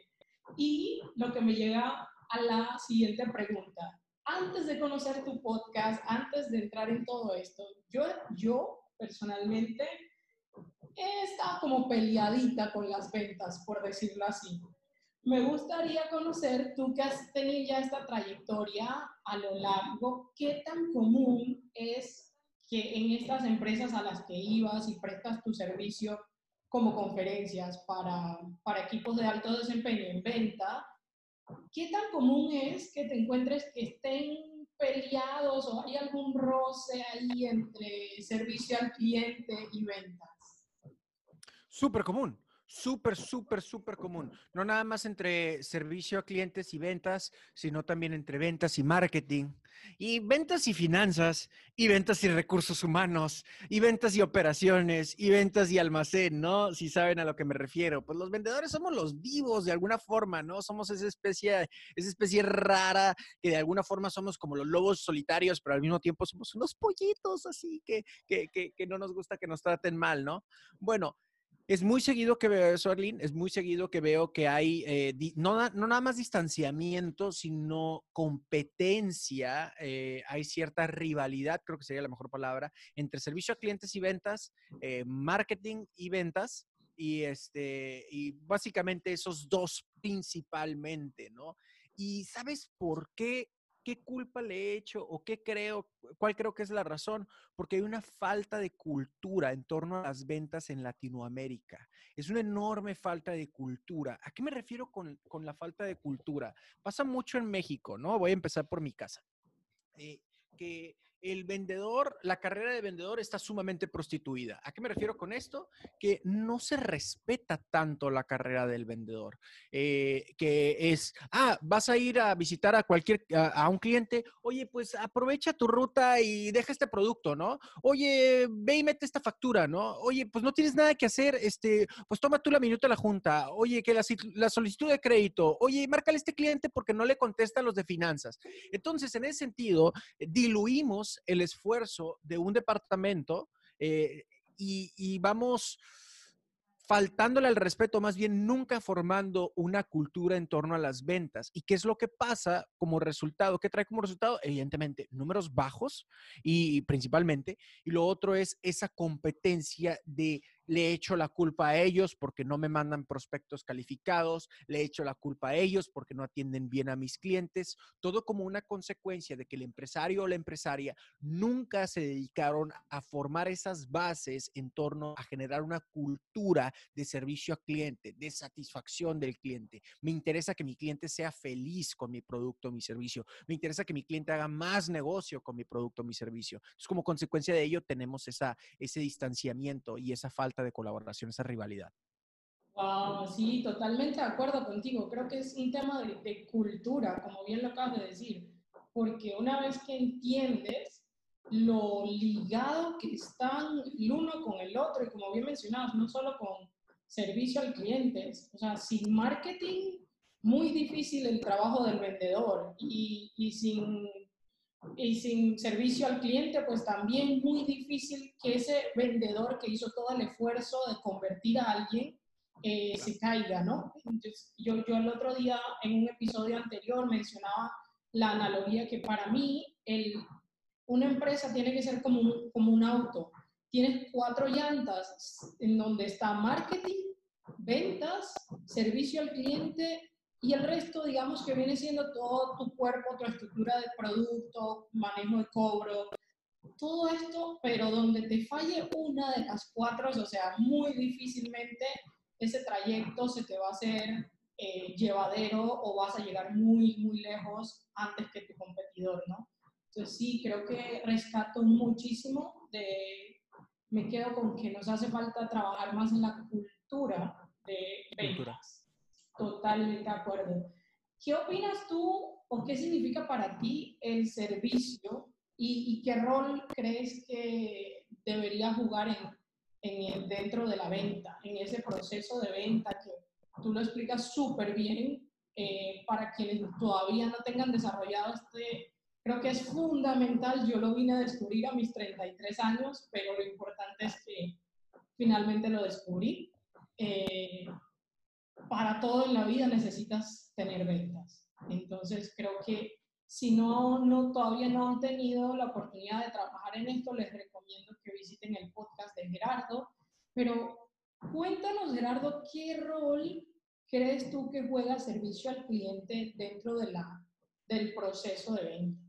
y 0.58 1.02
lo 1.16 1.32
que 1.32 1.42
me 1.42 1.54
llega 1.54 2.08
a 2.30 2.42
la 2.42 2.78
siguiente 2.80 3.26
pregunta. 3.32 4.00
Antes 4.26 4.66
de 4.68 4.80
conocer 4.80 5.24
tu 5.24 5.42
podcast, 5.42 6.02
antes 6.08 6.50
de 6.50 6.64
entrar 6.64 6.90
en 6.90 7.06
todo 7.06 7.36
esto, 7.36 7.64
yo, 7.90 8.04
yo 8.36 8.80
personalmente 8.98 9.88
he 10.96 11.24
estado 11.24 11.60
como 11.62 11.88
peleadita 11.88 12.72
con 12.72 12.90
las 12.90 13.12
ventas, 13.12 13.64
por 13.66 13.84
decirlo 13.84 14.26
así. 14.26 14.62
Me 15.24 15.42
gustaría 15.42 16.08
conocer, 16.10 16.74
tú 16.76 16.94
que 16.94 17.02
has 17.02 17.32
tenido 17.34 17.68
ya 17.68 17.80
esta 17.80 18.06
trayectoria 18.06 19.10
a 19.26 19.38
lo 19.38 19.56
largo, 19.56 20.32
qué 20.36 20.62
tan 20.66 20.94
común 20.94 21.70
es 21.74 22.34
que 22.68 22.96
en 22.96 23.12
estas 23.12 23.44
empresas 23.44 23.94
a 23.94 24.04
las 24.04 24.24
que 24.26 24.36
ibas 24.36 24.88
y 24.88 25.00
prestas 25.00 25.44
tu 25.44 25.54
servicio, 25.54 26.20
como 26.76 26.94
conferencias 26.94 27.78
para, 27.88 28.38
para 28.62 28.84
equipos 28.84 29.16
de 29.16 29.26
alto 29.26 29.60
desempeño 29.60 30.10
en 30.10 30.22
venta, 30.22 30.86
¿qué 31.72 31.90
tan 31.90 32.12
común 32.12 32.54
es 32.54 32.92
que 32.92 33.06
te 33.06 33.18
encuentres 33.18 33.72
que 33.74 33.84
estén 33.84 34.68
peleados 34.78 35.68
o 35.68 35.86
hay 35.86 35.96
algún 35.96 36.34
roce 36.34 37.02
ahí 37.14 37.46
entre 37.46 38.22
servicio 38.22 38.78
al 38.78 38.92
cliente 38.92 39.56
y 39.72 39.86
ventas? 39.86 40.68
Súper 41.70 42.04
común. 42.04 42.38
Súper, 42.76 43.16
súper, 43.16 43.62
súper 43.62 43.96
común. 43.96 44.30
No 44.54 44.66
nada 44.66 44.84
más 44.84 45.06
entre 45.06 45.64
servicio 45.64 46.20
a 46.20 46.24
clientes 46.24 46.74
y 46.74 46.78
ventas, 46.78 47.32
sino 47.54 47.86
también 47.86 48.14
entre 48.14 48.38
ventas 48.38 48.78
y 48.78 48.84
marketing, 48.84 49.54
y 49.98 50.20
ventas 50.20 50.68
y 50.68 50.74
finanzas, 50.74 51.50
y 51.78 51.88
ventas 51.88 52.22
y 52.26 52.28
recursos 52.28 52.84
humanos, 52.84 53.46
y 53.70 53.80
ventas 53.80 54.14
y 54.18 54.22
operaciones, 54.22 55.16
y 55.18 55.30
ventas 55.30 55.72
y 55.72 55.80
almacén, 55.80 56.42
¿no? 56.42 56.74
Si 56.74 56.90
saben 56.90 57.18
a 57.20 57.24
lo 57.24 57.34
que 57.38 57.46
me 57.46 57.54
refiero. 57.54 58.04
Pues 58.04 58.20
los 58.20 58.30
vendedores 58.30 58.72
somos 58.72 58.94
los 58.94 59.22
vivos 59.22 59.64
de 59.64 59.72
alguna 59.72 59.98
forma, 59.98 60.44
¿no? 60.44 60.62
Somos 60.62 60.90
esa 60.90 61.08
especie, 61.08 61.70
esa 61.96 62.10
especie 62.10 62.42
rara 62.42 63.16
que 63.42 63.52
de 63.52 63.56
alguna 63.56 63.84
forma 63.84 64.10
somos 64.10 64.38
como 64.38 64.58
los 64.58 64.68
lobos 64.68 65.00
solitarios, 65.00 65.62
pero 65.62 65.76
al 65.76 65.82
mismo 65.82 66.02
tiempo 66.02 66.26
somos 66.26 66.54
unos 66.56 66.76
pollitos 66.76 67.46
así 67.46 67.82
que, 67.86 68.04
que, 68.28 68.50
que, 68.50 68.74
que 68.76 68.86
no 68.86 68.98
nos 68.98 69.14
gusta 69.14 69.38
que 69.38 69.48
nos 69.48 69.62
traten 69.62 69.96
mal, 69.96 70.26
¿no? 70.26 70.44
Bueno, 70.78 71.16
es 71.68 71.82
muy 71.82 72.00
seguido 72.00 72.38
que 72.38 72.48
veo 72.48 72.76
eso, 72.76 72.92
Arlene, 72.92 73.24
es 73.24 73.34
muy 73.34 73.50
seguido 73.50 73.90
que 73.90 74.00
veo 74.00 74.32
que 74.32 74.48
hay 74.48 74.84
eh, 74.86 75.16
no, 75.36 75.70
nada 75.70 76.02
más 76.02 76.18
distanciamiento, 76.18 77.32
sino 77.32 78.06
competencia, 78.14 79.74
eh, 79.80 80.22
hay 80.28 80.44
cierta 80.44 80.86
rivalidad, 80.86 81.62
creo 81.66 81.80
que 81.80 81.86
sería 81.86 82.04
la 82.04 82.10
mejor 82.10 82.30
palabra, 82.30 82.72
entre 82.96 83.20
servicio 83.20 83.54
a 83.54 83.58
clientes 83.58 83.96
y 83.96 84.00
ventas, 84.00 84.54
eh, 84.82 85.04
marketing 85.06 85.86
y 85.96 86.10
ventas, 86.10 86.68
y, 86.96 87.24
este, 87.24 88.06
y 88.10 88.32
básicamente 88.44 89.12
esos 89.12 89.50
dos 89.50 89.86
principalmente, 90.00 91.30
¿no? 91.32 91.58
¿Y 91.96 92.26
sabes 92.26 92.72
por 92.78 93.10
qué 93.16 93.50
¿qué 93.86 94.04
culpa 94.04 94.42
le 94.42 94.56
he 94.56 94.74
hecho 94.78 95.08
o 95.08 95.24
qué 95.24 95.44
creo, 95.44 95.88
cuál 96.18 96.36
creo 96.36 96.56
que 96.56 96.64
es 96.64 96.72
la 96.72 96.84
razón? 96.84 97.28
Porque 97.56 97.76
hay 97.76 97.84
una 97.84 98.02
falta 98.02 98.58
de 98.58 98.72
cultura 98.72 99.54
en 99.54 99.64
torno 99.64 100.00
a 100.00 100.04
las 100.04 100.26
ventas 100.26 100.72
en 100.72 100.82
Latinoamérica. 100.82 101.88
Es 102.16 102.32
una 102.32 102.40
enorme 102.40 102.96
falta 102.96 103.32
de 103.32 103.52
cultura. 103.52 104.20
¿A 104.24 104.32
qué 104.32 104.42
me 104.42 104.50
refiero 104.50 104.90
con, 104.90 105.20
la 105.42 105.54
falta 105.54 105.84
de 105.84 105.98
cultura? 105.98 106.54
Pasa 106.82 107.04
mucho 107.04 107.38
en 107.38 107.46
México, 107.46 107.96
¿no? 107.96 108.18
Voy 108.18 108.32
a 108.32 108.34
empezar 108.34 108.68
por 108.68 108.82
mi 108.82 108.92
casa. 108.92 109.24
Eh, 109.94 110.20
que 110.58 110.98
el 111.32 111.44
vendedor, 111.44 112.18
la 112.22 112.40
carrera 112.40 112.72
de 112.72 112.82
vendedor 112.82 113.20
está 113.20 113.40
sumamente 113.40 113.88
prostituida. 113.88 114.60
¿A 114.64 114.72
qué 114.72 114.82
me 114.82 114.90
refiero 114.90 115.18
con 115.18 115.34
esto? 115.34 115.70
Que 116.00 116.22
no 116.24 116.60
se 116.60 116.78
respeta 116.78 117.58
tanto 117.72 118.12
la 118.12 118.24
carrera 118.24 118.68
del 118.68 118.86
vendedor. 118.86 119.40
Eh, 119.72 120.36
que 120.38 120.92
es, 120.92 121.14
ah, 121.32 121.58
vas 121.62 121.90
a 121.90 121.98
ir 121.98 122.20
a 122.20 122.36
visitar 122.36 122.76
a 122.76 122.84
cualquier, 122.84 123.26
a, 123.34 123.68
un 123.70 123.80
cliente, 123.80 124.24
oye, 124.44 124.68
pues 124.68 124.94
aprovecha 124.94 125.54
tu 125.54 125.68
ruta 125.68 126.22
y 126.22 126.52
deja 126.52 126.72
este 126.72 126.88
producto, 126.88 127.36
¿no? 127.36 127.60
Oye, 127.82 128.48
ve 128.50 128.78
y 128.78 128.84
mete 128.84 129.06
esta 129.06 129.20
factura, 129.20 129.68
¿no? 129.68 129.96
Oye, 129.98 130.28
pues 130.28 130.44
no 130.44 130.54
tienes 130.54 130.76
nada 130.76 130.94
que 130.94 131.08
hacer, 131.08 131.36
este, 131.42 131.88
pues 132.08 132.20
toma 132.20 132.40
tú 132.40 132.52
la 132.52 132.60
minuta 132.60 132.88
de 132.88 132.90
la 132.90 132.96
junta. 132.96 133.50
Oye, 133.52 133.82
que 133.82 133.94
la, 133.94 134.04
la 134.36 134.50
solicitud 134.50 134.90
de 134.90 135.00
crédito. 135.00 135.58
Oye, 135.60 135.88
márcale 135.88 136.18
a 136.18 136.18
este 136.18 136.36
cliente 136.36 136.70
porque 136.70 136.94
no 136.94 137.04
le 137.04 137.18
contesta 137.18 137.64
los 137.64 137.74
de 137.74 137.84
finanzas. 137.84 138.40
Entonces, 138.72 139.14
en 139.16 139.26
ese 139.26 139.40
sentido, 139.40 139.92
diluimos 140.20 141.15
el 141.26 141.42
esfuerzo 141.42 142.20
de 142.24 142.38
un 142.38 142.54
departamento 142.54 143.50
eh, 143.80 144.24
y, 144.58 145.20
vamos 145.20 145.78
faltándole 146.88 147.48
al 147.48 147.56
respeto, 147.56 148.00
más 148.00 148.16
bien 148.16 148.46
nunca 148.46 148.80
formando 148.80 149.52
una 149.56 149.84
cultura 149.84 150.38
en 150.38 150.48
torno 150.48 150.76
a 150.76 150.78
las 150.78 151.04
ventas. 151.04 151.50
¿Y 151.52 151.64
qué 151.64 151.74
es 151.74 151.84
lo 151.84 151.98
que 151.98 152.08
pasa 152.08 152.68
como 152.78 153.00
resultado? 153.00 153.58
¿Qué 153.58 153.72
trae 153.72 153.86
como 153.86 154.02
resultado? 154.02 154.40
Evidentemente, 154.44 155.08
números 155.10 155.54
bajos 155.54 156.08
y 156.44 156.82
principalmente. 156.84 157.58
Y 157.84 157.90
lo 157.90 158.06
otro 158.06 158.36
es 158.36 158.60
esa 158.62 158.88
competencia 158.88 160.00
de 160.06 160.44
le 160.68 160.92
echo 160.92 161.16
la 161.16 161.30
culpa 161.30 161.70
a 161.70 161.82
ellos 161.82 162.16
porque 162.16 162.44
no 162.44 162.58
me 162.58 162.70
mandan 162.70 163.06
prospectos 163.06 163.64
calificados, 163.64 164.50
le 164.68 164.82
echo 164.82 165.04
la 165.04 165.14
culpa 165.14 165.50
a 165.50 165.56
ellos 165.56 165.90
porque 165.90 166.14
no 166.14 166.24
atienden 166.24 166.70
bien 166.70 166.90
a 166.90 166.96
mis 166.96 167.18
clientes, 167.18 167.78
todo 168.00 168.24
como 168.24 168.44
una 168.44 168.62
consecuencia 168.62 169.36
de 169.36 169.46
que 169.46 169.56
el 169.56 169.64
empresario 169.64 170.24
o 170.24 170.28
la 170.28 170.36
empresaria 170.36 170.96
nunca 171.20 171.88
se 171.88 172.02
dedicaron 172.02 172.72
a 172.90 173.02
formar 173.02 173.48
esas 173.48 173.90
bases 173.90 174.52
en 174.54 174.72
torno 174.72 175.14
a 175.18 175.24
generar 175.24 175.62
una 175.62 175.80
cultura 175.80 176.74
de 176.94 177.06
servicio 177.06 177.54
al 177.54 177.62
cliente, 177.62 178.14
de 178.14 178.32
satisfacción 178.32 179.20
del 179.20 179.38
cliente. 179.38 179.82
Me 180.02 180.12
interesa 180.12 180.54
que 180.54 180.64
mi 180.64 180.76
cliente 180.76 181.10
sea 181.10 181.32
feliz 181.32 181.96
con 181.96 182.12
mi 182.12 182.22
producto 182.22 182.70
o 182.70 182.72
mi 182.72 182.82
servicio. 182.82 183.26
Me 183.48 183.56
interesa 183.56 183.84
que 183.84 183.94
mi 183.94 184.04
cliente 184.04 184.32
haga 184.32 184.48
más 184.48 184.90
negocio 184.90 185.42
con 185.42 185.56
mi 185.56 185.64
producto 185.64 186.02
o 186.02 186.06
mi 186.06 186.14
servicio. 186.14 186.58
Entonces, 186.58 186.88
como 186.88 187.04
consecuencia 187.04 187.54
de 187.54 187.64
ello, 187.64 187.82
tenemos 187.82 188.28
esa, 188.28 188.58
ese 188.80 189.00
distanciamiento 189.00 189.98
y 189.98 190.12
esa 190.12 190.30
falta 190.30 190.55
de 190.64 190.72
colaboración, 190.72 191.30
esa 191.30 191.44
rivalidad. 191.44 191.92
Wow, 192.74 193.28
sí, 193.28 193.64
totalmente 193.64 194.18
de 194.18 194.26
acuerdo 194.26 194.66
contigo. 194.66 195.10
Creo 195.10 195.28
que 195.28 195.40
es 195.40 195.56
un 195.56 195.72
tema 195.72 196.04
de, 196.04 196.16
de 196.16 196.46
cultura, 196.46 197.22
como 197.24 197.46
bien 197.46 197.62
lo 197.62 197.70
acabas 197.70 198.00
de 198.00 198.08
decir, 198.08 198.52
porque 198.94 199.36
una 199.38 199.62
vez 199.62 199.82
que 199.86 199.98
entiendes 199.98 201.06
lo 201.52 202.06
ligado 202.06 202.98
que 202.98 203.14
están 203.14 203.82
el 203.98 204.12
uno 204.12 204.44
con 204.44 204.60
el 204.60 204.76
otro, 204.78 205.04
y 205.04 205.10
como 205.10 205.32
bien 205.32 205.46
mencionabas, 205.46 205.96
no 205.96 206.08
solo 206.08 206.38
con 206.38 206.70
servicio 207.08 207.62
al 207.62 207.74
cliente, 207.74 208.32
o 208.54 208.58
sea, 208.58 208.76
sin 208.76 209.14
marketing, 209.14 210.00
muy 210.42 210.72
difícil 210.72 211.26
el 211.28 211.40
trabajo 211.40 211.86
del 211.86 212.00
vendedor, 212.00 212.76
y, 212.78 213.32
y 213.36 213.52
sin 213.52 214.10
y 214.96 215.16
sin 215.16 215.60
servicio 215.60 216.08
al 216.08 216.20
cliente, 216.20 216.62
pues 216.62 216.86
también 216.86 217.42
muy 217.42 217.66
difícil 217.66 218.34
que 218.42 218.56
ese 218.56 218.86
vendedor 218.96 219.60
que 219.60 219.72
hizo 219.72 219.92
todo 219.92 220.16
el 220.16 220.22
esfuerzo 220.22 220.78
de 220.88 220.96
convertir 221.02 221.60
a 221.60 221.72
alguien 221.72 222.20
eh, 222.64 222.98
se 222.98 223.18
caiga, 223.20 223.64
¿no? 223.64 223.94
Entonces, 223.96 224.54
yo, 224.58 224.84
yo 224.88 224.98
el 224.98 225.08
otro 225.08 225.36
día 225.36 225.60
en 225.84 226.00
un 226.00 226.10
episodio 226.10 226.58
anterior 226.58 227.10
mencionaba 227.10 227.72
la 228.14 228.32
analogía 228.32 228.88
que 228.88 229.00
para 229.00 229.28
mí 229.28 229.66
el, 229.86 230.16
una 230.88 231.06
empresa 231.06 231.54
tiene 231.54 231.74
que 231.74 231.84
ser 231.84 232.02
como 232.02 232.22
un, 232.22 232.52
como 232.52 232.72
un 232.72 232.84
auto. 232.84 233.32
Tienes 233.70 234.08
cuatro 234.12 234.48
llantas 234.48 235.56
en 235.60 235.78
donde 235.78 236.06
está 236.06 236.34
marketing, 236.34 237.14
ventas, 237.58 238.34
servicio 238.66 239.22
al 239.22 239.32
cliente 239.32 240.12
y 240.46 240.54
el 240.54 240.64
resto, 240.64 241.04
digamos 241.06 241.44
que 241.44 241.56
viene 241.56 241.76
siendo 241.76 242.14
todo 242.14 242.56
tu 242.58 242.76
cuerpo, 242.76 243.18
tu 243.18 243.26
estructura 243.26 243.78
de 243.78 243.88
producto, 243.98 244.90
manejo 244.92 245.38
de 245.40 245.48
cobro, 245.52 246.10
todo 246.78 247.10
esto, 247.10 247.60
pero 247.64 247.90
donde 247.90 248.28
te 248.28 248.46
falle 248.46 248.88
una 248.96 249.32
de 249.32 249.46
las 249.46 249.72
cuatro, 249.74 250.10
o 250.10 250.26
sea, 250.26 250.54
muy 250.60 250.94
difícilmente 250.94 251.86
ese 252.38 252.64
trayecto 252.64 253.28
se 253.28 253.44
te 253.46 253.58
va 253.58 253.70
a 253.70 253.72
hacer 253.72 254.32
eh, 254.58 254.96
llevadero 254.96 255.64
o 255.64 255.96
vas 255.96 256.16
a 256.20 256.24
llegar 256.24 256.54
muy, 256.56 256.98
muy 256.98 257.22
lejos 257.22 257.88
antes 257.96 258.28
que 258.32 258.42
tu 258.42 258.54
competidor, 258.56 259.24
¿no? 259.28 259.50
Entonces 259.90 260.16
sí, 260.16 260.42
creo 260.44 260.64
que 260.66 261.02
rescato 261.06 261.64
muchísimo 261.64 262.70
de, 262.72 263.42
me 263.90 264.10
quedo 264.10 264.36
con 264.36 264.56
que 264.56 264.70
nos 264.70 264.88
hace 264.90 265.08
falta 265.08 265.50
trabajar 265.50 265.96
más 265.96 266.12
en 266.12 266.22
la 266.22 266.38
cultura 266.52 267.50
de 267.66 267.78
ventas. 268.16 268.85
Totalmente 269.38 270.04
de 270.04 270.10
acuerdo. 270.10 270.72
¿Qué 271.24 271.34
opinas 271.34 271.88
tú 271.88 272.36
o 272.48 272.64
qué 272.64 272.76
significa 272.76 273.28
para 273.28 273.58
ti 273.60 273.98
el 274.02 274.28
servicio 274.28 275.28
y, 275.58 276.02
qué 276.04 276.16
rol 276.16 276.64
crees 276.76 277.26
que 277.28 278.06
debería 278.26 278.74
jugar 278.74 279.08
en, 279.10 279.18
en, 279.82 280.28
dentro 280.28 280.68
de 280.68 280.76
la 280.76 280.90
venta, 280.90 281.40
en 281.44 281.58
ese 281.58 281.82
proceso 281.82 282.40
de 282.42 282.52
venta 282.52 282.98
que 283.04 283.12
tú 283.64 283.72
lo 283.72 283.80
explicas 283.80 284.34
súper 284.34 284.76
bien 284.76 285.30
eh, 285.56 286.04
para 286.06 286.34
quienes 286.34 286.62
todavía 286.78 287.28
no 287.28 287.38
tengan 287.46 287.72
desarrollado 287.72 288.34
este, 288.34 288.92
creo 289.24 289.42
que 289.42 289.50
es 289.50 289.64
fundamental, 289.64 290.68
yo 290.70 290.78
lo 290.78 290.94
vine 290.94 291.14
a 291.14 291.20
descubrir 291.20 291.66
a 291.68 291.72
mis 291.72 291.94
33 291.94 292.60
años, 292.60 293.08
pero 293.12 293.34
lo 293.34 293.44
importante 293.44 294.06
es 294.06 294.24
que 294.26 294.60
finalmente 295.18 295.70
lo 295.70 295.84
descubrí. 295.84 296.52
Eh, 296.98 297.66
para 298.70 299.00
todo 299.00 299.26
en 299.26 299.34
la 299.34 299.46
vida 299.46 299.68
necesitas 299.68 300.52
tener 300.56 300.86
ventas. 300.86 301.46
Entonces, 301.70 302.34
creo 302.36 302.54
que 302.66 303.00
si 303.26 303.56
no, 303.56 304.06
no, 304.06 304.32
todavía 304.32 304.70
no 304.70 304.88
han 304.88 305.00
tenido 305.00 305.56
la 305.56 305.66
oportunidad 305.68 306.26
de 306.26 306.32
trabajar 306.32 306.78
en 306.78 306.88
esto, 306.88 307.14
les 307.14 307.32
recomiendo 307.32 307.98
que 308.04 308.12
visiten 308.12 308.56
el 308.56 308.72
podcast 308.72 309.16
de 309.18 309.30
Gerardo. 309.30 309.90
Pero 310.34 310.90
cuéntanos, 311.32 311.94
Gerardo, 311.94 312.44
¿qué 312.52 312.78
rol 312.82 313.46
crees 313.88 314.30
tú 314.32 314.50
que 314.52 314.68
juega 314.68 315.00
servicio 315.00 315.50
al 315.50 315.66
cliente 315.66 316.34
dentro 316.36 316.76
de 316.76 316.92
la, 316.92 317.26
del 317.68 317.94
proceso 317.94 318.54
de 318.54 318.64
venta? 318.64 319.02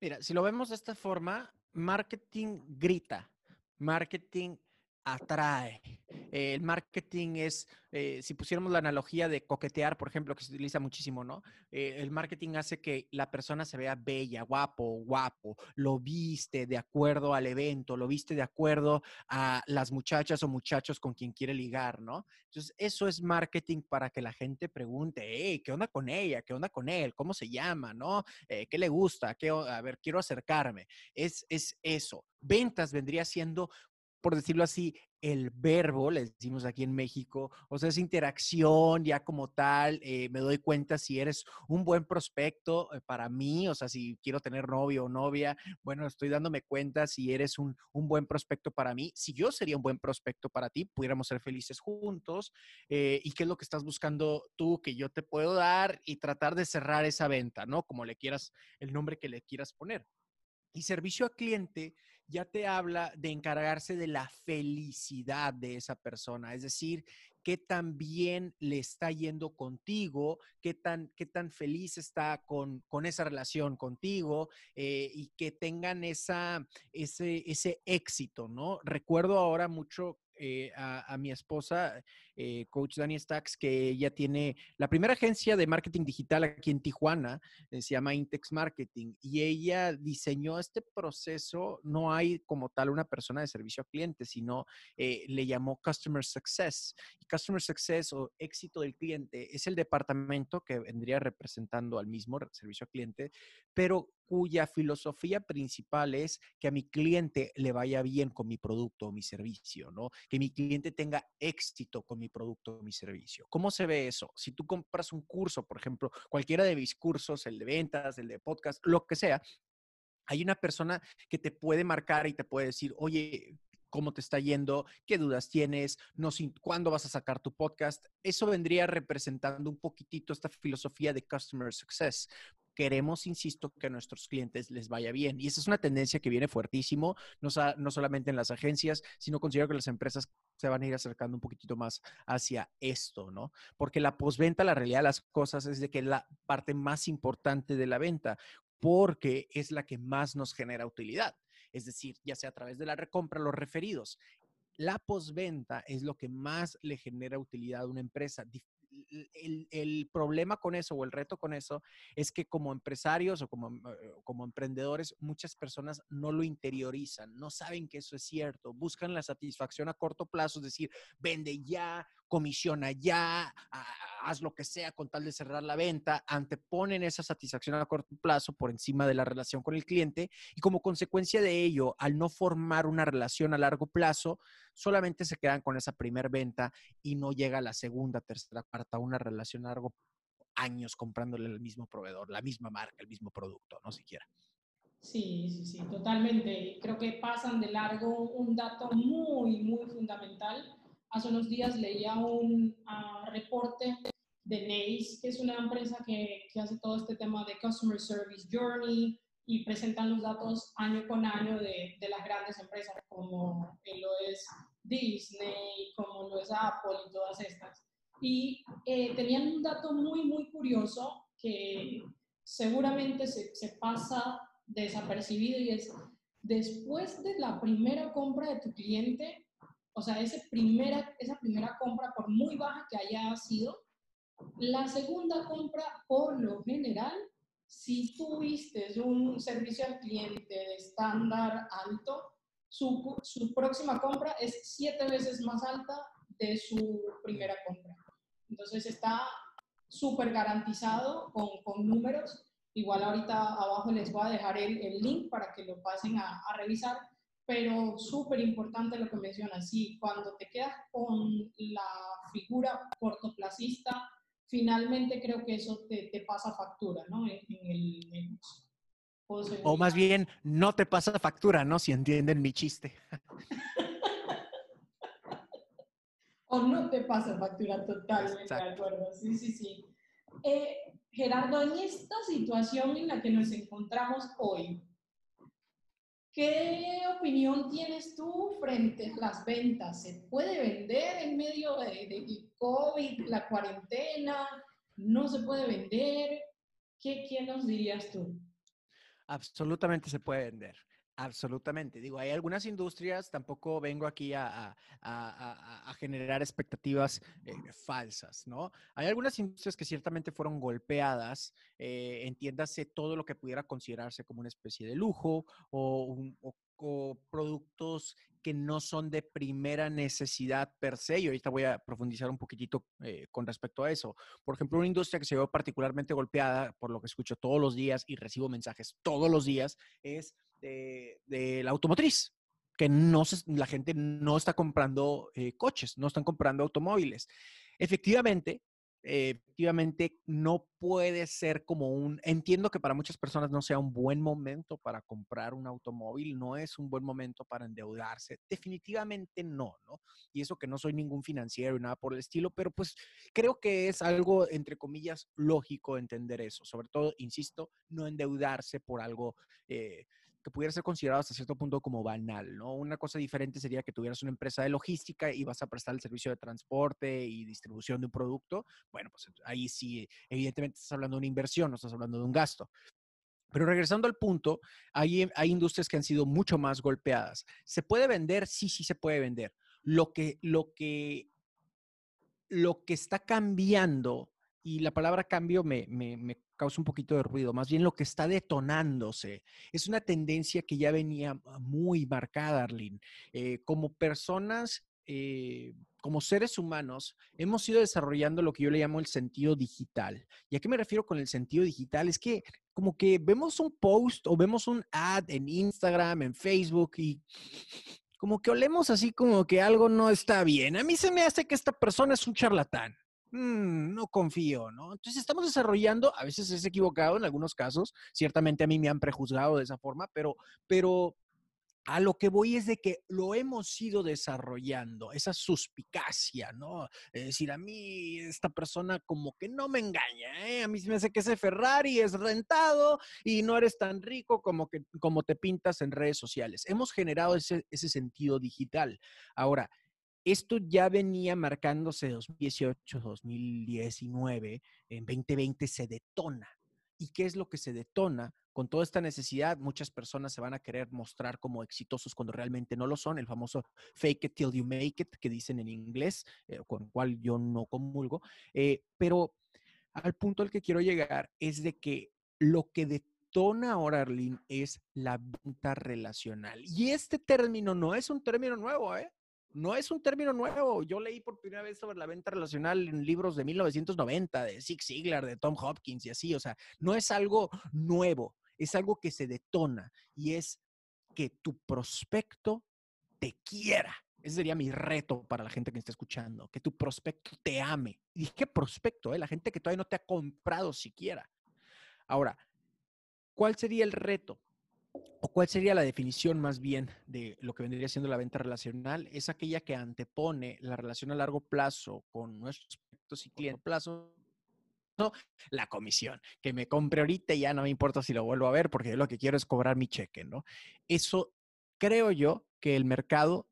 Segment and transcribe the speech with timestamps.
[0.00, 3.30] Mira, si lo vemos de esta forma, marketing grita,
[3.78, 4.56] marketing
[5.04, 5.80] atrae.
[6.30, 10.80] el marketing es, eh, si pusiéramos la analogía de coquetear, por ejemplo, que se utiliza
[10.80, 11.42] muchísimo, ¿no?
[11.70, 16.76] Eh, el marketing hace que la persona se vea bella, guapo, guapo, lo viste de
[16.76, 21.54] acuerdo al evento, lo viste de acuerdo a las muchachas o muchachos con quien quiere
[21.54, 22.26] ligar, ¿no?
[22.44, 26.42] Entonces, eso es marketing para que la gente pregunte, hey, ¿qué onda con ella?
[26.42, 27.12] ¿Qué onda con él?
[27.14, 27.92] ¿Cómo se llama?
[27.92, 28.22] ¿No?
[28.48, 29.34] Eh, ¿Qué le gusta?
[29.34, 30.86] ¿Qué, a ver, quiero acercarme.
[31.14, 32.24] Es, es eso.
[32.40, 33.70] Ventas vendría siendo
[34.24, 39.22] por decirlo así, el verbo, le decimos aquí en México, o sea, esa interacción ya
[39.22, 43.74] como tal, eh, me doy cuenta si eres un buen prospecto eh, para mí, o
[43.74, 48.08] sea, si quiero tener novio o novia, bueno, estoy dándome cuenta si eres un, un,
[48.08, 51.78] buen prospecto para mí, si yo sería un buen prospecto para ti, pudiéramos ser felices
[51.80, 52.50] juntos,
[52.88, 56.16] eh, y qué es lo que estás buscando tú que yo te puedo dar y
[56.16, 57.82] tratar de cerrar esa venta, ¿no?
[57.82, 60.06] Como le quieras, el nombre que le quieras poner.
[60.74, 61.94] Y servicio a cliente
[62.26, 67.04] ya te habla de encargarse de la felicidad de esa persona, es decir,
[67.44, 73.06] qué tan bien le está yendo contigo, qué tan, qué tan feliz está con, con
[73.06, 78.80] esa relación contigo eh, y que tengan esa, ese, ese éxito, ¿no?
[78.82, 82.02] Recuerdo ahora mucho eh, a, mi esposa,
[82.36, 86.80] eh, Coach Dani Stacks, que ella tiene la primera agencia de marketing digital aquí en
[86.80, 92.90] Tijuana, eh, se llama Intex Marketing, y ella diseñó este proceso, no hay como tal
[92.90, 96.94] una persona de servicio a cliente, sino le llamó Customer Success.
[97.30, 102.84] Customer Success o éxito del cliente es el departamento que vendría representando al mismo servicio
[102.84, 103.32] al cliente,
[103.72, 109.08] pero cuya filosofía principal es que a mi cliente le vaya bien con mi producto
[109.08, 110.10] o mi servicio, ¿no?
[110.28, 113.46] Que mi cliente tenga éxito con mi producto o mi servicio.
[113.48, 114.32] ¿Cómo se ve eso?
[114.34, 118.28] Si tú compras un curso, por ejemplo, cualquiera de mis cursos, el de ventas, el
[118.28, 119.42] de podcast, lo que sea,
[120.26, 123.58] hay una persona que te puede marcar y te puede decir, oye,
[123.90, 128.04] cómo te está yendo, qué dudas tienes, no, cuándo vas a sacar tu podcast.
[128.24, 132.28] Eso vendría representando un poquitito esta filosofía de Customer Success
[132.74, 135.40] queremos, insisto, que a nuestros clientes les vaya bien.
[135.40, 139.40] Y esa es una tendencia que viene fuertísimo, no, no solamente en las agencias, sino
[139.40, 143.52] considero que las empresas se van a ir acercando un poquitito más hacia esto, ¿no?
[143.76, 147.08] Porque la postventa, la realidad de las cosas es de que es la parte más
[147.08, 148.38] importante de la venta,
[148.80, 151.36] porque es la que más nos genera utilidad.
[151.72, 154.18] Es decir, ya sea a través de la recompra, los referidos.
[154.76, 158.44] La postventa es lo que más le genera utilidad a una empresa,
[159.10, 161.82] el, problema con eso o el reto con eso
[162.14, 167.50] es que como empresarios o como, eh, como emprendedores, muchas personas no lo interiorizan, no
[167.50, 172.06] saben que eso es cierto, buscan la satisfacción a corto plazo, es decir, vende ya,
[172.28, 173.54] comisiona ya,
[174.22, 178.16] haz lo que sea con tal de cerrar la venta, anteponen esa satisfacción a corto
[178.16, 182.18] plazo por encima de la relación con el cliente y como consecuencia de ello, al
[182.18, 184.40] no formar una relación a largo plazo,
[184.74, 189.18] solamente se quedan con esa primer venta y no llega la segunda, tercera, cuarta, una
[189.18, 189.94] relación largo
[190.56, 194.24] años comprándole al mismo proveedor, la misma marca, el mismo producto, no siquiera.
[195.00, 196.78] Sí, sí, sí, totalmente.
[196.80, 200.64] Creo que pasan de largo un dato muy, muy fundamental.
[201.10, 203.96] Hace unos días leía un uh, reporte
[204.44, 209.20] de NACE, que es una empresa que, hace todo este tema de Customer Service Journey
[209.46, 214.46] y presentan los datos año con año de, de las grandes empresas como lo es
[214.82, 217.84] Disney, como lo es Apple y todas estas.
[218.20, 222.02] Y eh, tenían un dato muy, muy curioso que
[222.42, 225.92] seguramente se, se pasa desapercibido y es
[226.42, 229.46] después de la primera compra de tu cliente,
[229.94, 233.78] o sea, ese primera, esa primera compra, por muy baja que haya sido,
[234.58, 237.14] la segunda compra, por lo general,
[237.66, 242.34] si tuviste un servicio al cliente estándar alto,
[242.68, 246.06] su, su, próxima compra es siete veces más alta
[246.38, 247.94] de su primera compra.
[248.50, 249.22] Entonces está
[249.88, 252.44] súper garantizado con, con, números.
[252.74, 256.40] Igual ahorita abajo les voy a dejar el, el link para que lo pasen a,
[256.40, 256.98] a revisar,
[257.46, 259.70] pero súper importante lo que mencionas.
[259.70, 261.88] Sí, cuando te quedas con la
[262.32, 264.10] figura cortoplacista,
[264.54, 267.26] finalmente creo que eso te, te pasa factura, ¿no?
[267.26, 268.38] En, el.
[269.26, 271.80] O más bien, no te pasa factura, ¿no?
[271.80, 272.94] Si entienden mi chiste.
[276.46, 279.10] o no te pasa factura totalmente de acuerdo.
[279.12, 279.86] Sí, sí, sí.
[280.44, 280.76] Eh,
[281.10, 284.80] Gerardo, en esta situación en la que nos encontramos hoy,
[286.32, 290.04] ¿qué opinión tienes tú frente a las ventas?
[290.04, 292.24] ¿Se puede vender en medio de, de
[292.64, 294.48] COVID, la cuarentena?
[294.96, 296.40] ¿No se puede vender?
[296.98, 298.40] ¿Qué, ¿Qué nos dirías tú?
[299.26, 300.74] Absolutamente se puede vender.
[301.16, 302.00] Absolutamente.
[302.00, 304.74] Digo, hay algunas industrias, tampoco vengo aquí a,
[305.98, 308.72] generar expectativas eh, falsas, ¿no?
[308.94, 314.40] Hay algunas industrias que ciertamente fueron golpeadas, eh, entiéndase todo lo que pudiera considerarse como
[314.40, 316.54] una especie de lujo o, o
[317.30, 321.18] productos que no son de primera necesidad per se.
[321.18, 324.14] Y ahorita voy a profundizar un poquitito eh, con respecto a eso.
[324.44, 327.74] Por ejemplo, una industria que se ve particularmente golpeada, por lo que escucho todos los
[327.74, 332.32] días y recibo mensajes todos los días, es de, la automotriz
[332.76, 337.28] que no la gente no está comprando eh, coches, no están comprando automóviles.
[337.78, 338.62] Efectivamente,
[339.04, 344.20] efectivamente no puede ser como un, entiendo que para muchas personas no sea un buen
[344.20, 350.00] momento para comprar un automóvil, no es un buen momento para endeudarse, definitivamente no, ¿no?
[350.32, 352.94] Y eso que no soy ningún financiero y nada por el estilo, pero pues
[353.32, 359.00] creo que es algo, entre comillas, lógico entender eso, sobre todo, insisto, no endeudarse por
[359.00, 359.36] algo.
[359.68, 360.06] Eh,
[360.44, 362.74] que pudiera ser considerado hasta cierto punto como banal, ¿no?
[362.74, 366.02] Una cosa diferente sería que tuvieras una empresa de logística y vas a prestar el
[366.02, 368.66] servicio de transporte y distribución de un producto.
[368.92, 372.32] Bueno, pues ahí sí, evidentemente estás hablando de una inversión, no estás hablando de un
[372.32, 372.68] gasto.
[373.50, 374.60] Pero regresando al punto,
[374.92, 377.46] hay, hay industrias que han sido mucho más golpeadas.
[377.64, 378.46] ¿Se puede vender?
[378.46, 379.54] Sí, sí se puede vender.
[379.82, 381.30] Lo que, lo que,
[382.50, 384.30] lo que está cambiando
[384.62, 388.02] y la palabra cambio me, me, causa un poquito de ruido, más bien lo que
[388.02, 389.42] está detonándose.
[389.72, 393.00] Es una tendencia que ya venía muy marcada, Arlene.
[393.32, 399.00] Eh, como personas, eh, como seres humanos, hemos ido desarrollando lo que yo le llamo
[399.00, 400.26] el sentido digital.
[400.50, 402.08] ¿Y a qué me refiero con el sentido digital?
[402.08, 406.92] Es que como que vemos un post o vemos un ad en Instagram, en Facebook
[406.98, 407.22] y
[408.18, 410.76] como que olemos así como que algo no está bien.
[410.76, 412.96] A mí se me hace que esta persona es un charlatán.
[413.34, 414.92] Mm, no confío, ¿no?
[414.92, 419.00] Entonces estamos desarrollando, a veces es equivocado en algunos casos, ciertamente a mí me han
[419.00, 420.36] prejuzgado de esa forma, pero,
[420.68, 421.16] pero
[421.86, 426.88] A lo que voy es de que lo hemos ido desarrollando, esa suspicacia, ¿no?
[427.12, 430.62] Es decir, a mí esta persona como que no me engaña, ¿eh?
[430.64, 434.40] A mí se me hace que ese Ferrari es rentado y no eres tan rico
[434.40, 436.64] como, que, como te pintas en redes sociales.
[436.66, 438.98] Hemos generado ese, ese sentido digital.
[439.36, 439.68] Ahora,
[440.24, 446.48] esto ya venía marcándose 2018, 2019, en 2020 se detona.
[446.96, 448.32] ¿Y qué es lo que se detona?
[448.52, 452.76] Con toda esta necesidad, muchas personas se van a querer mostrar como exitosos cuando realmente
[452.76, 456.24] no lo son, el famoso fake it till you make it que dicen en inglés,
[456.46, 458.22] eh, con el cual yo no comulgo.
[458.54, 459.34] Eh, pero
[459.92, 464.80] al punto al que quiero llegar es de que lo que detona ahora, Arlene, es
[464.94, 466.62] la venta relacional.
[466.64, 469.10] Y este término no es un término nuevo, ¿eh?
[469.54, 470.82] No es un término nuevo.
[470.82, 474.82] Yo leí por primera vez sobre la venta relacional en libros de 1990, de Zig
[474.82, 476.34] Ziglar, de Tom Hopkins y así.
[476.34, 480.60] O sea, no es algo nuevo, es algo que se detona y es
[481.14, 482.64] que tu prospecto
[483.20, 483.94] te quiera.
[484.20, 487.60] Ese sería mi reto para la gente que me está escuchando, que tu prospecto te
[487.60, 488.00] ame.
[488.12, 489.14] Y dije, ¿qué prospecto?
[489.14, 489.18] Eh?
[489.18, 491.30] La gente que todavía no te ha comprado siquiera.
[492.08, 492.36] Ahora,
[493.34, 494.40] ¿cuál sería el reto?
[494.94, 499.08] O cuál sería la definición más bien de lo que vendría siendo la venta relacional,
[499.10, 502.78] es aquella que antepone la relación a largo plazo con nuestros
[503.24, 504.14] y clientes plazo,
[505.50, 508.52] la comisión, que me compre ahorita y ya no me importa si lo vuelvo a
[508.52, 510.44] ver porque yo lo que quiero es cobrar mi cheque, ¿no?
[510.88, 511.32] Eso
[511.78, 513.48] creo yo que el mercado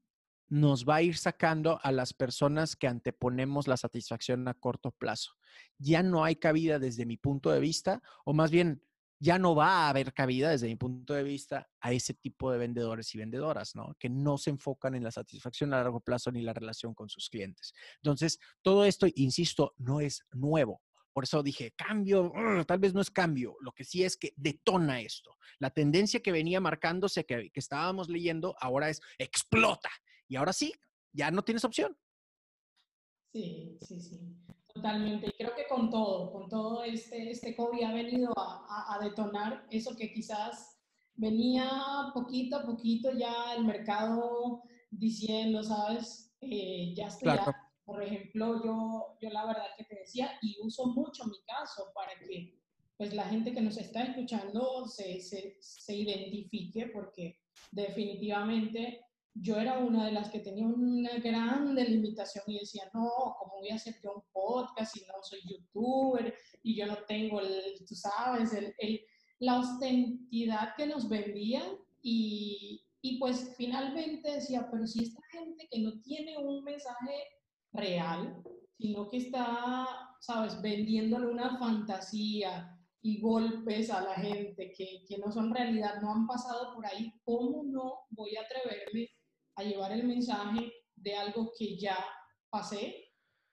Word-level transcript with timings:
nos 0.49 0.87
va 0.87 0.97
a 0.97 1.03
ir 1.03 1.17
sacando 1.17 1.81
a 1.83 1.91
las 1.93 2.13
personas 2.13 2.77
que 2.77 2.87
anteponemos 2.87 3.67
la 3.67 3.79
satisfacción 3.79 4.47
a 4.49 4.55
corto 4.55 4.91
plazo. 4.91 5.33
Ya 5.79 6.03
no 6.03 6.25
hay 6.25 6.37
cabida 6.37 6.79
desde 6.79 7.07
mi 7.07 7.17
punto 7.17 7.51
de 7.51 7.61
vista, 7.61 8.03
o 8.27 8.35
más 8.35 8.51
bien 8.51 8.83
ya 9.23 9.39
no 9.39 9.55
va 9.55 9.87
a 9.87 9.89
haber 9.91 10.13
cabida 10.13 10.51
desde 10.51 10.67
mi 10.67 10.75
punto 10.75 11.15
de 11.15 11.23
vista 11.23 11.71
a 11.81 11.93
ese 11.93 12.13
tipo 12.13 12.51
de 12.51 12.59
vendedores 12.59 13.15
y 13.15 13.19
vendedoras, 13.19 13.77
¿no? 13.77 13.95
Que 14.01 14.09
no 14.09 14.37
se 14.37 14.51
enfocan 14.51 14.97
en 14.97 15.05
la 15.05 15.13
satisfacción 15.13 15.73
a 15.73 15.77
largo 15.77 16.01
plazo 16.01 16.33
ni 16.33 16.43
la 16.43 16.53
relación 16.53 16.93
con 16.93 17.09
sus 17.09 17.31
clientes. 17.31 17.73
Entonces, 17.99 18.41
todo 18.63 18.85
esto, 18.85 19.07
insisto, 19.15 19.75
no 19.79 20.01
es 20.01 20.27
nuevo. 20.33 20.83
Por 21.13 21.23
eso 21.23 21.41
dije, 21.45 21.71
cambio, 21.77 22.33
tal 22.67 22.81
vez 22.81 22.95
no 22.95 23.01
es 23.01 23.13
cambio, 23.13 23.55
lo 23.61 23.71
que 23.71 23.85
sí 23.85 24.03
es 24.03 24.17
que 24.17 24.33
detona 24.35 25.01
esto. 25.01 25.37
La 25.61 25.71
tendencia 25.71 26.21
que 26.21 26.33
venía 26.33 26.61
marcándose, 26.61 27.25
que, 27.25 27.51
que 27.53 27.61
estábamos 27.61 28.09
leyendo, 28.09 28.57
ahora 28.59 28.89
es 28.89 29.01
explota. 29.19 29.91
Y 30.27 30.35
ahora 30.35 30.53
sí, 30.53 30.75
ya 31.13 31.31
no 31.31 31.45
tienes 31.45 31.65
opción. 31.65 31.97
Sí, 33.33 33.79
sí, 33.83 34.01
sí. 34.01 34.37
Totalmente. 34.83 35.29
Y 35.29 35.33
creo 35.33 35.55
que 35.55 35.67
con 35.69 35.91
todo, 35.91 36.33
con 36.33 36.49
todo 36.49 36.83
este, 36.83 37.31
este 37.31 37.55
COVID 37.55 37.85
ha 37.85 37.93
venido 37.93 38.33
a, 38.37 38.97
a, 38.97 38.99
detonar 38.99 39.65
eso 39.71 39.95
que 39.97 40.13
quizás 40.13 40.77
venía 41.15 41.71
poquito 42.13 42.57
a 42.57 42.67
poquito 42.67 43.13
ya 43.13 43.55
el 43.57 43.65
mercado 43.65 44.61
diciendo, 44.91 45.63
¿sabes? 45.63 46.35
Eh, 46.41 46.95
ya 46.97 47.07
estoy, 47.07 47.39
por 47.85 48.03
ejemplo, 48.03 48.61
yo, 48.65 49.17
yo 49.21 49.31
la 49.31 49.47
verdad 49.47 49.67
que 49.79 49.85
te 49.85 50.01
decía, 50.01 50.33
y 50.43 50.57
uso 50.61 50.87
mucho 50.87 51.27
mi 51.27 51.41
caso 51.45 51.93
para 51.95 52.19
que 52.19 52.59
pues 52.97 53.15
la 53.15 53.25
gente 53.27 53.53
que 53.53 53.63
nos 53.63 53.77
está 53.77 54.03
escuchando 54.03 54.85
se, 54.87 55.21
se, 55.21 55.59
se 55.61 55.95
identifique, 55.95 56.89
porque 56.89 57.41
definitivamente 57.71 59.01
yo 59.35 59.57
era 59.57 59.79
una 59.79 60.07
de 60.07 60.13
las 60.13 60.31
que 60.31 60.41
tenía 60.41 60.67
una 60.67 61.19
gran 61.19 61.75
delimitación 61.75 62.45
y 62.47 62.59
decía, 62.59 62.85
no, 62.93 63.09
¿cómo 63.39 63.59
voy 63.61 63.71
a 63.71 63.77
hacer 63.77 63.95
yo 64.03 64.15
un 64.15 64.23
podcast 64.33 64.95
si 64.95 65.07
no 65.07 65.15
soy 65.23 65.41
youtuber 65.45 66.35
y 66.63 66.77
yo 66.77 66.87
no 66.87 66.99
tengo, 67.09 67.41
el, 67.41 67.75
tú 67.87 67.95
sabes, 67.95 68.53
el, 68.53 68.75
el, 68.79 69.01
la 69.39 69.59
ostentidad 69.59 70.75
que 70.77 70.87
nos 70.87 71.09
vendían? 71.09 71.67
Y, 72.03 72.85
y 73.01 73.19
pues 73.19 73.55
finalmente 73.57 74.33
decía, 74.33 74.69
pero 74.71 74.87
si 74.87 75.05
esta 75.05 75.23
gente 75.31 75.67
que 75.71 75.81
no 75.81 76.01
tiene 76.03 76.37
un 76.37 76.63
mensaje 76.63 77.15
real, 77.73 78.43
sino 78.77 79.09
que 79.09 79.17
está, 79.17 79.87
sabes, 80.21 80.61
vendiéndole 80.61 81.29
una 81.29 81.59
fantasía 81.59 82.79
y 83.01 83.21
golpes 83.21 83.91
a 83.91 84.03
la 84.03 84.15
gente 84.15 84.73
que, 84.77 85.05
que 85.09 85.19
no 85.19 85.33
son 85.33 85.55
realidad, 85.55 86.03
no 86.03 86.13
han 86.13 86.27
pasado 86.27 86.75
por 86.75 86.85
ahí, 86.87 87.13
¿cómo 87.25 87.65
no 87.65 88.01
voy 88.11 88.37
a 88.37 88.43
atreverme 88.43 89.09
a 89.57 89.63
llevar 89.63 89.93
el 89.93 90.05
mensaje 90.05 90.73
de 90.97 91.15
algo 91.15 91.53
que 91.59 91.77
ya 91.77 91.97
pasé, 92.51 93.09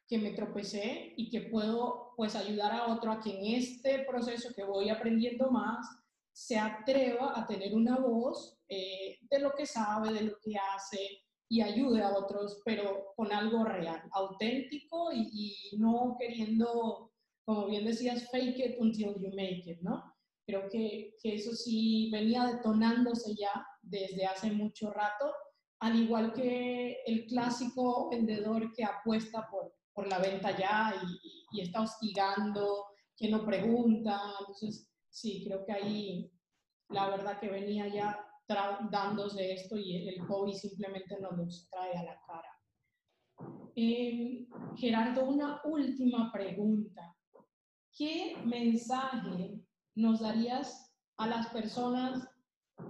que 0.07 0.17
me 0.17 0.31
tropecé 0.31 1.13
y 1.17 1.29
que 1.29 1.49
puedo 1.49 2.13
pues 2.17 2.35
ayudar 2.35 2.71
a 2.71 2.87
otro 2.87 3.11
a 3.11 3.21
que 3.21 3.37
en 3.37 3.55
este 3.55 4.05
proceso 4.05 4.49
que 4.55 4.63
voy 4.63 4.89
aprendiendo 4.89 5.51
más 5.51 5.87
se 6.33 6.57
atreva 6.57 7.37
a 7.39 7.45
tener 7.45 7.75
una 7.75 7.97
voz 7.97 8.57
eh, 8.67 9.17
de 9.29 9.39
lo 9.39 9.53
que 9.53 9.65
sabe, 9.65 10.13
de 10.13 10.21
lo 10.21 10.37
que 10.41 10.53
hace 10.57 11.21
y 11.49 11.61
ayude 11.61 12.01
a 12.01 12.17
otros, 12.17 12.61
pero 12.63 13.13
con 13.15 13.31
algo 13.31 13.63
real, 13.63 14.01
auténtico 14.11 15.11
y, 15.11 15.29
y 15.73 15.77
no 15.77 16.15
queriendo, 16.19 17.11
como 17.43 17.67
bien 17.67 17.85
decías, 17.85 18.29
fake 18.29 18.59
it 18.59 18.75
until 18.79 19.15
you 19.19 19.29
make 19.35 19.63
it, 19.65 19.81
¿no? 19.81 20.13
Creo 20.45 20.69
que, 20.69 21.15
que 21.21 21.35
eso 21.35 21.53
sí 21.53 22.09
venía 22.11 22.45
detonándose 22.45 23.35
ya 23.35 23.65
desde 23.81 24.25
hace 24.25 24.51
mucho 24.51 24.91
rato 24.91 25.33
al 25.79 25.95
igual 25.95 26.33
que 26.33 27.01
el 27.05 27.25
clásico 27.25 28.09
vendedor 28.09 28.73
que 28.73 28.83
apuesta 28.83 29.47
por, 29.49 29.73
por 29.93 30.07
la 30.07 30.19
venta 30.19 30.57
ya 30.57 30.93
y, 31.03 31.57
y, 31.57 31.61
está 31.61 31.81
hostigando, 31.81 32.85
que 33.15 33.29
no 33.29 33.45
pregunta. 33.45 34.19
Entonces, 34.39 34.89
sí, 35.09 35.43
creo 35.45 35.65
que 35.65 35.71
ahí 35.71 36.31
la 36.89 37.09
verdad 37.09 37.39
que 37.39 37.49
venía 37.49 37.87
ya 37.87 38.25
dándose 38.89 39.53
esto 39.53 39.77
y 39.77 40.07
el 40.07 40.25
COVID 40.25 40.53
simplemente 40.53 41.19
nos 41.19 41.37
los 41.37 41.69
trae 41.69 41.95
a 41.97 42.03
la 42.03 42.21
cara. 42.25 42.59
Eh, 43.75 44.47
Gerardo, 44.75 45.25
una 45.25 45.61
última 45.63 46.31
pregunta. 46.31 47.15
¿Qué 47.95 48.35
mensaje 48.43 49.61
nos 49.95 50.21
darías 50.21 50.93
a 51.17 51.27
las 51.27 51.47
personas 51.49 52.27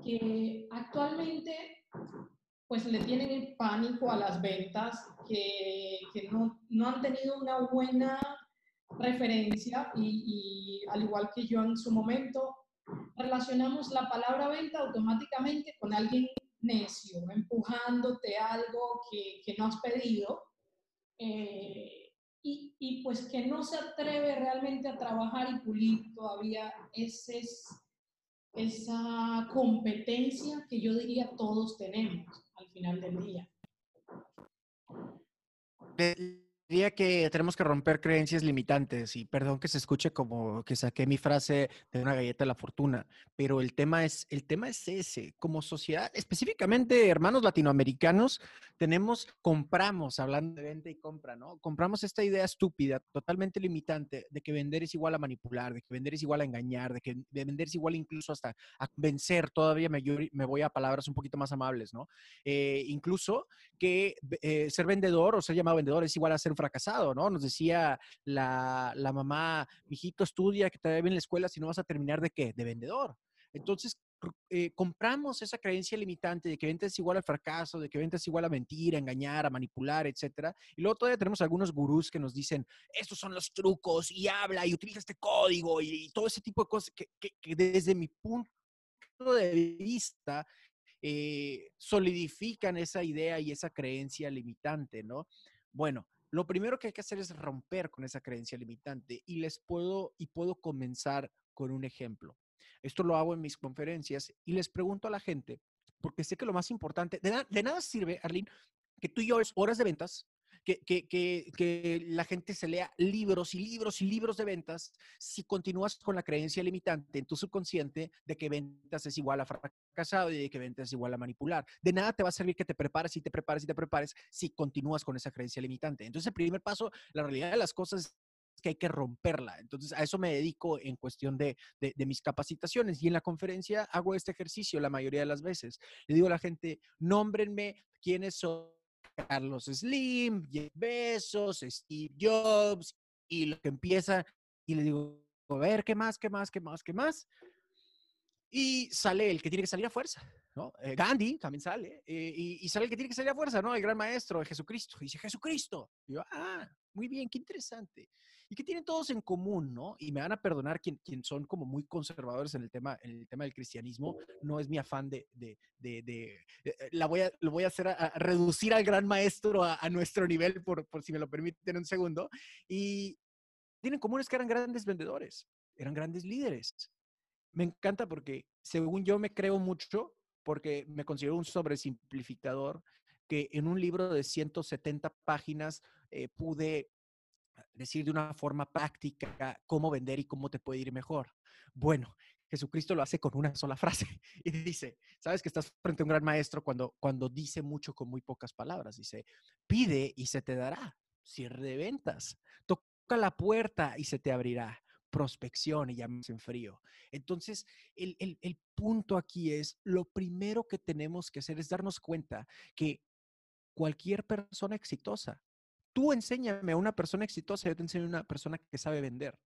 que 0.03 0.67
actualmente 0.71 1.55
pues 2.69 2.85
le 2.85 2.99
tienen 2.99 3.55
pánico 3.57 4.11
a 4.11 4.15
las 4.15 4.39
ventas, 4.43 5.03
que, 5.27 5.97
que 6.13 6.29
no, 6.29 6.61
no, 6.69 6.87
han 6.87 7.01
tenido 7.01 7.39
una 7.39 7.61
buena 7.61 8.19
referencia 8.99 9.91
y, 9.95 10.83
y, 10.83 10.87
al 10.87 11.01
igual 11.01 11.31
que 11.33 11.47
yo 11.47 11.63
en 11.63 11.75
su 11.75 11.91
momento, 11.91 12.55
relacionamos 13.15 13.89
la 13.89 14.07
palabra 14.07 14.49
venta 14.49 14.81
automáticamente 14.81 15.75
con 15.79 15.95
alguien 15.95 16.27
necio, 16.61 17.27
empujándote 17.31 18.37
algo 18.37 19.01
que, 19.09 19.41
que 19.43 19.55
no 19.57 19.65
has 19.65 19.81
pedido 19.81 20.39
eh, 21.17 22.11
y, 22.43 22.75
y, 22.77 23.03
pues 23.03 23.27
que 23.31 23.47
no 23.47 23.63
se 23.63 23.77
atreve 23.77 24.35
realmente 24.35 24.87
a 24.89 24.97
trabajar 24.97 25.49
y 25.49 25.59
pulir 25.61 26.13
todavía 26.13 26.71
ese 26.93 27.41
esa 28.53 29.47
competencia 29.53 30.65
que 30.67 30.81
yo 30.81 30.95
diría 30.95 31.29
todos 31.37 31.77
tenemos 31.77 32.48
final 32.79 33.01
del 33.01 33.19
día. 33.19 33.49
Diría 36.69 36.91
que 36.91 37.27
tenemos 37.31 37.55
que 37.55 37.63
romper 37.63 37.99
creencias 37.99 38.43
limitantes 38.43 39.15
y 39.15 39.25
perdón 39.25 39.59
que 39.59 39.67
se 39.67 39.79
escuche 39.79 40.11
como 40.11 40.63
que 40.63 40.75
saqué 40.75 41.07
mi 41.07 41.17
frase 41.17 41.67
de 41.91 42.01
una 42.01 42.13
galleta 42.13 42.43
de 42.43 42.47
la 42.47 42.53
fortuna, 42.55 43.07
pero 43.35 43.59
el 43.59 43.73
tema 43.73 44.05
es 44.05 44.27
el 44.29 44.45
tema 44.45 44.69
es 44.69 44.87
ese, 44.87 45.33
como 45.39 45.63
sociedad, 45.63 46.11
específicamente 46.13 47.09
hermanos 47.09 47.41
latinoamericanos, 47.41 48.39
tenemos 48.77 49.27
compramos 49.41 50.19
hablando 50.19 50.61
de 50.61 50.67
venta 50.67 50.89
y 50.91 50.95
compra, 50.95 51.35
¿no? 51.35 51.57
Compramos 51.57 52.03
esta 52.03 52.23
idea 52.23 52.45
estúpida, 52.45 53.01
totalmente 53.11 53.59
limitante 53.59 54.27
de 54.29 54.41
que 54.41 54.51
vender 54.51 54.83
es 54.83 54.93
igual 54.93 55.15
a 55.15 55.17
manipular, 55.17 55.73
de 55.73 55.81
que 55.81 55.87
vender 55.89 56.13
es 56.13 56.21
igual 56.21 56.41
a 56.41 56.45
engañar, 56.45 56.93
de 56.93 57.01
que 57.01 57.17
vender 57.31 57.67
es 57.67 57.75
igual 57.75 57.95
incluso 57.95 58.31
hasta 58.31 58.55
a 58.79 58.87
vencer, 58.95 59.49
todavía 59.49 59.89
me, 59.89 60.03
me 60.33 60.45
voy 60.45 60.61
a 60.61 60.69
palabras 60.69 61.07
un 61.07 61.15
poquito 61.15 61.35
más 61.35 61.51
amables, 61.51 61.95
¿no? 61.95 62.07
Eh, 62.45 62.83
incluso 62.85 63.47
que 63.79 64.15
eh, 64.41 64.69
ser 64.69 64.85
vendedor 64.85 65.35
o 65.35 65.41
ser 65.41 65.55
llamado 65.55 65.77
vendedor 65.77 66.03
es 66.03 66.15
igual 66.15 66.31
a 66.31 66.37
ser 66.37 66.53
fracasado, 66.59 67.15
¿no? 67.15 67.29
Nos 67.29 67.41
decía 67.41 67.97
la, 68.25 68.91
la 68.95 69.13
mamá, 69.13 69.67
mijito, 69.85 70.25
estudia, 70.25 70.69
que 70.69 70.77
te 70.77 70.89
va 70.89 70.95
bien 70.95 71.07
en 71.07 71.13
la 71.13 71.19
escuela, 71.19 71.47
si 71.47 71.61
no 71.61 71.67
vas 71.67 71.79
a 71.79 71.83
terminar 71.83 72.19
de 72.19 72.31
qué? 72.31 72.53
De 72.53 72.65
vendedor. 72.65 73.15
Entonces, 73.53 73.97
eh, 74.49 74.71
compramos 74.75 75.41
esa 75.41 75.57
creencia 75.57 75.97
limitante 75.97 76.49
de 76.49 76.57
que 76.57 76.67
venta 76.67 76.85
es 76.85 76.99
igual 76.99 77.17
al 77.17 77.23
fracaso, 77.23 77.79
de 77.79 77.89
que 77.89 77.97
venta 77.97 78.17
es 78.17 78.27
igual 78.27 78.45
a 78.45 78.49
mentir, 78.49 78.95
a 78.95 78.99
engañar, 78.99 79.45
a 79.45 79.49
manipular, 79.49 80.07
etcétera. 80.07 80.53
Y 80.75 80.81
luego 80.81 80.95
todavía 80.95 81.17
tenemos 81.17 81.41
algunos 81.41 81.71
gurús 81.71 82.11
que 82.11 82.19
nos 82.19 82.33
dicen, 82.33 82.67
estos 82.93 83.17
son 83.17 83.33
los 83.33 83.53
trucos 83.53 84.11
y 84.11 84.27
habla 84.27 84.65
y 84.65 84.73
utiliza 84.73 84.99
este 84.99 85.15
código 85.15 85.81
y, 85.81 86.09
todo 86.13 86.27
ese 86.27 86.41
tipo 86.41 86.63
de 86.63 86.67
cosas 86.67 86.93
que, 86.93 87.07
que, 87.19 87.55
desde 87.55 87.95
mi 87.95 88.07
punto 88.07 88.49
de 89.33 89.51
vista 89.79 90.45
eh, 91.01 91.69
solidifican 91.77 92.77
esa 92.77 93.03
idea 93.03 93.39
y 93.39 93.51
esa 93.51 93.69
creencia 93.69 94.29
limitante, 94.29 95.01
¿no? 95.01 95.27
Bueno, 95.71 96.05
lo 96.31 96.45
primero 96.45 96.77
que 96.77 96.87
hay 96.87 96.93
que 96.93 97.01
hacer 97.01 97.19
es 97.19 97.35
romper 97.35 97.89
con 97.89 98.03
esa 98.03 98.21
creencia 98.21 98.57
limitante 98.57 99.23
y 99.25 99.39
les 99.39 99.59
puedo 99.59 100.13
y 100.17 100.27
puedo 100.27 100.55
comenzar 100.55 101.31
con 101.53 101.71
un 101.71 101.83
ejemplo. 101.83 102.37
Esto 102.81 103.03
lo 103.03 103.17
hago 103.17 103.33
en 103.33 103.41
mis 103.41 103.57
conferencias 103.57 104.33
y 104.45 104.53
les 104.53 104.69
pregunto 104.69 105.07
a 105.07 105.11
la 105.11 105.19
gente, 105.19 105.59
porque 106.01 106.23
sé 106.23 106.37
que 106.37 106.45
lo 106.45 106.53
más 106.53 106.71
importante, 106.71 107.19
de, 107.21 107.63
nada 107.63 107.81
sirve, 107.81 108.19
Arlene, 108.23 108.49
que 109.01 109.09
tú 109.09 109.21
y 109.21 109.27
yo 109.27 109.39
es 109.41 109.51
horas 109.55 109.77
de 109.77 109.83
ventas, 109.83 110.27
que, 110.65 110.81
que, 110.81 111.07
que, 111.07 112.05
la 112.09 112.25
gente 112.25 112.53
se 112.53 112.67
lea 112.67 112.91
libros 112.97 113.55
y 113.55 113.59
libros 113.59 114.01
y 114.01 114.05
libros 114.05 114.37
de 114.37 114.45
ventas 114.45 114.91
si 115.17 115.43
continúas 115.43 115.97
con 115.97 116.15
la 116.15 116.23
creencia 116.23 116.63
limitante 116.63 117.19
en 117.19 117.25
tu 117.25 117.35
subconsciente 117.35 118.11
de 118.25 118.37
que 118.37 118.49
ventas 118.49 119.05
es 119.05 119.17
igual 119.17 119.41
a 119.41 119.45
fracasado 119.45 120.31
y 120.31 120.37
de 120.37 120.49
que 120.49 120.59
ventas 120.59 120.89
es 120.89 120.93
igual 120.93 121.13
a 121.13 121.17
manipular. 121.17 121.65
De 121.81 121.93
nada 121.93 122.13
te 122.13 122.23
va 122.23 122.29
a 122.29 122.33
servir 122.33 122.55
que 122.55 122.65
te 122.65 122.75
prepares 122.75 123.15
y 123.15 123.21
te 123.21 123.31
prepares 123.31 123.63
y 123.63 123.67
te 123.67 123.75
prepares 123.75 124.15
si 124.29 124.49
continúas 124.49 125.03
con 125.03 125.15
esa 125.15 125.31
creencia 125.31 125.61
limitante. 125.61 126.05
Entonces, 126.05 126.27
el 126.27 126.33
primer 126.33 126.61
paso, 126.61 126.91
la 127.13 127.23
realidad 127.23 127.51
de 127.51 127.57
las 127.57 127.73
cosas 127.73 128.15
que 128.61 128.69
hay 128.69 128.75
que 128.75 128.87
romperla. 128.87 129.57
Entonces, 129.59 129.93
a 129.93 130.03
eso 130.03 130.17
me 130.17 130.33
dedico 130.33 130.79
en 130.79 130.97
cuestión 130.97 131.37
de, 131.37 131.57
de, 131.79 132.05
mis 132.05 132.21
capacitaciones. 132.21 133.01
Y 133.01 133.07
en 133.07 133.13
la 133.13 133.21
conferencia 133.21 133.83
hago 133.83 134.15
este 134.15 134.31
ejercicio 134.31 134.79
la 134.79 134.89
mayoría 134.89 135.21
de 135.21 135.25
las 135.25 135.41
veces. 135.41 135.79
Le 136.07 136.15
digo 136.15 136.27
a 136.27 136.31
la 136.31 136.39
gente, 136.39 136.79
nómbrenme 136.99 137.85
quiénes 138.01 138.35
son 138.35 138.67
Carlos 139.27 139.65
Slim, 139.65 140.47
Jeff 140.49 140.71
Bezos, 140.73 141.63
Steve 141.67 142.13
Jobs, 142.19 142.95
y 143.27 143.45
lo 143.45 143.59
que 143.59 143.69
empieza, 143.69 144.25
y 144.65 144.75
le 144.75 144.83
digo, 144.83 145.23
a 145.49 145.55
ver, 145.55 145.83
¿qué 145.83 145.95
más, 145.95 146.17
qué 146.17 146.29
más, 146.29 146.51
qué 146.51 146.59
más, 146.59 146.83
qué 146.83 146.93
más? 146.93 147.27
Y 148.49 148.89
sale 148.91 149.29
el 149.29 149.41
que 149.41 149.49
tiene 149.49 149.63
que 149.63 149.67
salir 149.67 149.85
a 149.85 149.89
fuerza, 149.89 150.21
¿no? 150.55 150.73
Eh, 150.81 150.95
Gandhi 150.95 151.37
también 151.37 151.61
sale, 151.61 152.03
eh, 152.05 152.33
y, 152.35 152.65
y, 152.65 152.69
sale 152.69 152.85
el 152.85 152.89
que 152.89 152.97
tiene 152.97 153.09
que 153.09 153.15
salir 153.15 153.29
a 153.29 153.35
fuerza, 153.35 153.61
¿no? 153.61 153.75
El 153.75 153.81
gran 153.81 153.97
maestro, 153.97 154.43
Jesucristo. 154.43 154.97
Y 154.99 155.05
dice, 155.05 155.19
Jesucristo. 155.19 155.91
Y 156.07 156.13
yo, 156.13 156.23
ah, 156.31 156.67
muy 156.93 157.07
bien, 157.07 157.29
qué 157.29 157.37
interesante 157.37 158.09
y 158.49 158.55
que 158.55 158.63
tienen 158.63 158.83
todos 158.83 159.11
en 159.11 159.21
común, 159.21 159.73
¿no? 159.73 159.95
Y 159.99 160.11
me 160.11 160.21
van 160.21 160.31
a 160.31 160.41
perdonar 160.41 160.81
quien, 160.81 160.99
quien 161.05 161.23
son 161.23 161.45
como 161.45 161.65
muy 161.65 161.83
conservadores 161.83 162.55
en 162.55 162.63
el 162.63 162.71
tema, 162.71 162.97
en 163.03 163.11
el 163.11 163.27
tema 163.27 163.43
del 163.43 163.53
cristianismo. 163.53 164.17
No 164.41 164.59
es 164.59 164.67
mi 164.67 164.79
afán 164.79 165.07
de, 165.07 165.27
de, 165.33 165.59
de, 165.77 166.01
de 166.01 166.33
eh, 166.63 166.89
la 166.91 167.05
voy 167.05 167.21
a, 167.21 167.31
lo 167.41 167.51
voy 167.51 167.63
a 167.63 167.67
hacer 167.67 167.87
a, 167.87 168.11
reducir 168.15 168.73
al 168.73 168.83
gran 168.83 169.05
maestro 169.05 169.63
a, 169.63 169.75
a 169.75 169.89
nuestro 169.91 170.27
nivel, 170.27 170.63
por, 170.63 170.87
por, 170.87 171.03
si 171.03 171.13
me 171.13 171.19
lo 171.19 171.29
permiten 171.29 171.77
un 171.77 171.85
segundo. 171.85 172.27
Y 172.67 173.19
tienen 173.81 173.97
en 173.97 173.99
común 173.99 174.19
es 174.19 174.27
que 174.27 174.35
eran 174.35 174.47
grandes 174.47 174.83
vendedores, 174.83 175.47
eran 175.75 175.93
grandes 175.93 176.25
líderes. 176.25 176.91
Me 177.51 177.63
encanta 177.63 178.07
porque, 178.07 178.45
según 178.61 179.03
yo, 179.03 179.19
me 179.19 179.33
creo 179.33 179.59
mucho 179.59 180.13
porque 180.43 180.85
me 180.87 181.05
considero 181.05 181.35
un 181.35 181.45
sobresimplificador 181.45 182.83
que 183.27 183.49
en 183.51 183.67
un 183.67 183.79
libro 183.79 184.09
de 184.09 184.23
170 184.23 185.13
páginas 185.23 185.83
eh, 186.09 186.27
pude 186.29 186.89
decir 187.73 188.05
de 188.05 188.11
una 188.11 188.33
forma 188.33 188.65
práctica 188.65 189.59
cómo 189.65 189.89
vender 189.91 190.19
y 190.19 190.25
cómo 190.25 190.49
te 190.49 190.59
puede 190.59 190.79
ir 190.79 190.91
mejor. 190.91 191.27
Bueno, 191.73 192.15
Jesucristo 192.49 192.95
lo 192.95 193.03
hace 193.03 193.19
con 193.19 193.37
una 193.37 193.55
sola 193.55 193.77
frase 193.77 194.07
y 194.43 194.51
dice, 194.51 194.97
sabes 195.19 195.41
que 195.41 195.49
estás 195.49 195.71
frente 195.81 196.03
a 196.03 196.05
un 196.05 196.09
gran 196.09 196.23
maestro 196.23 196.63
cuando, 196.63 196.95
cuando 196.99 197.29
dice 197.29 197.61
mucho 197.61 197.93
con 197.93 198.09
muy 198.09 198.21
pocas 198.21 198.53
palabras. 198.53 198.97
Dice, 198.97 199.25
pide 199.67 200.13
y 200.15 200.25
se 200.25 200.41
te 200.41 200.55
dará. 200.55 200.97
Cierre 201.23 201.61
de 201.61 201.77
ventas. 201.77 202.39
Toca 202.65 203.17
la 203.17 203.31
puerta 203.31 203.93
y 203.97 204.05
se 204.05 204.17
te 204.17 204.31
abrirá. 204.31 204.81
Prospección 205.09 205.89
y 205.89 205.95
llamas 205.95 206.29
en 206.29 206.39
frío. 206.39 206.81
Entonces, 207.11 207.65
el, 207.95 208.15
el, 208.19 208.37
el 208.41 208.57
punto 208.75 209.17
aquí 209.17 209.53
es, 209.53 209.79
lo 209.83 210.05
primero 210.05 210.67
que 210.67 210.77
tenemos 210.77 211.31
que 211.31 211.39
hacer 211.39 211.59
es 211.59 211.69
darnos 211.69 211.99
cuenta 211.99 212.47
que 212.75 213.01
cualquier 213.73 214.23
persona 214.25 214.75
exitosa 214.75 215.41
tú 215.93 216.13
enséñame 216.13 216.71
a 216.71 216.77
una 216.77 216.95
persona 216.95 217.25
exitosa, 217.25 217.69
yo 217.69 217.75
te 217.75 217.83
enseño 217.83 218.05
a 218.05 218.07
una 218.07 218.23
persona 218.23 218.57
que 218.57 218.77
sabe 218.77 219.01
vender. 219.01 219.37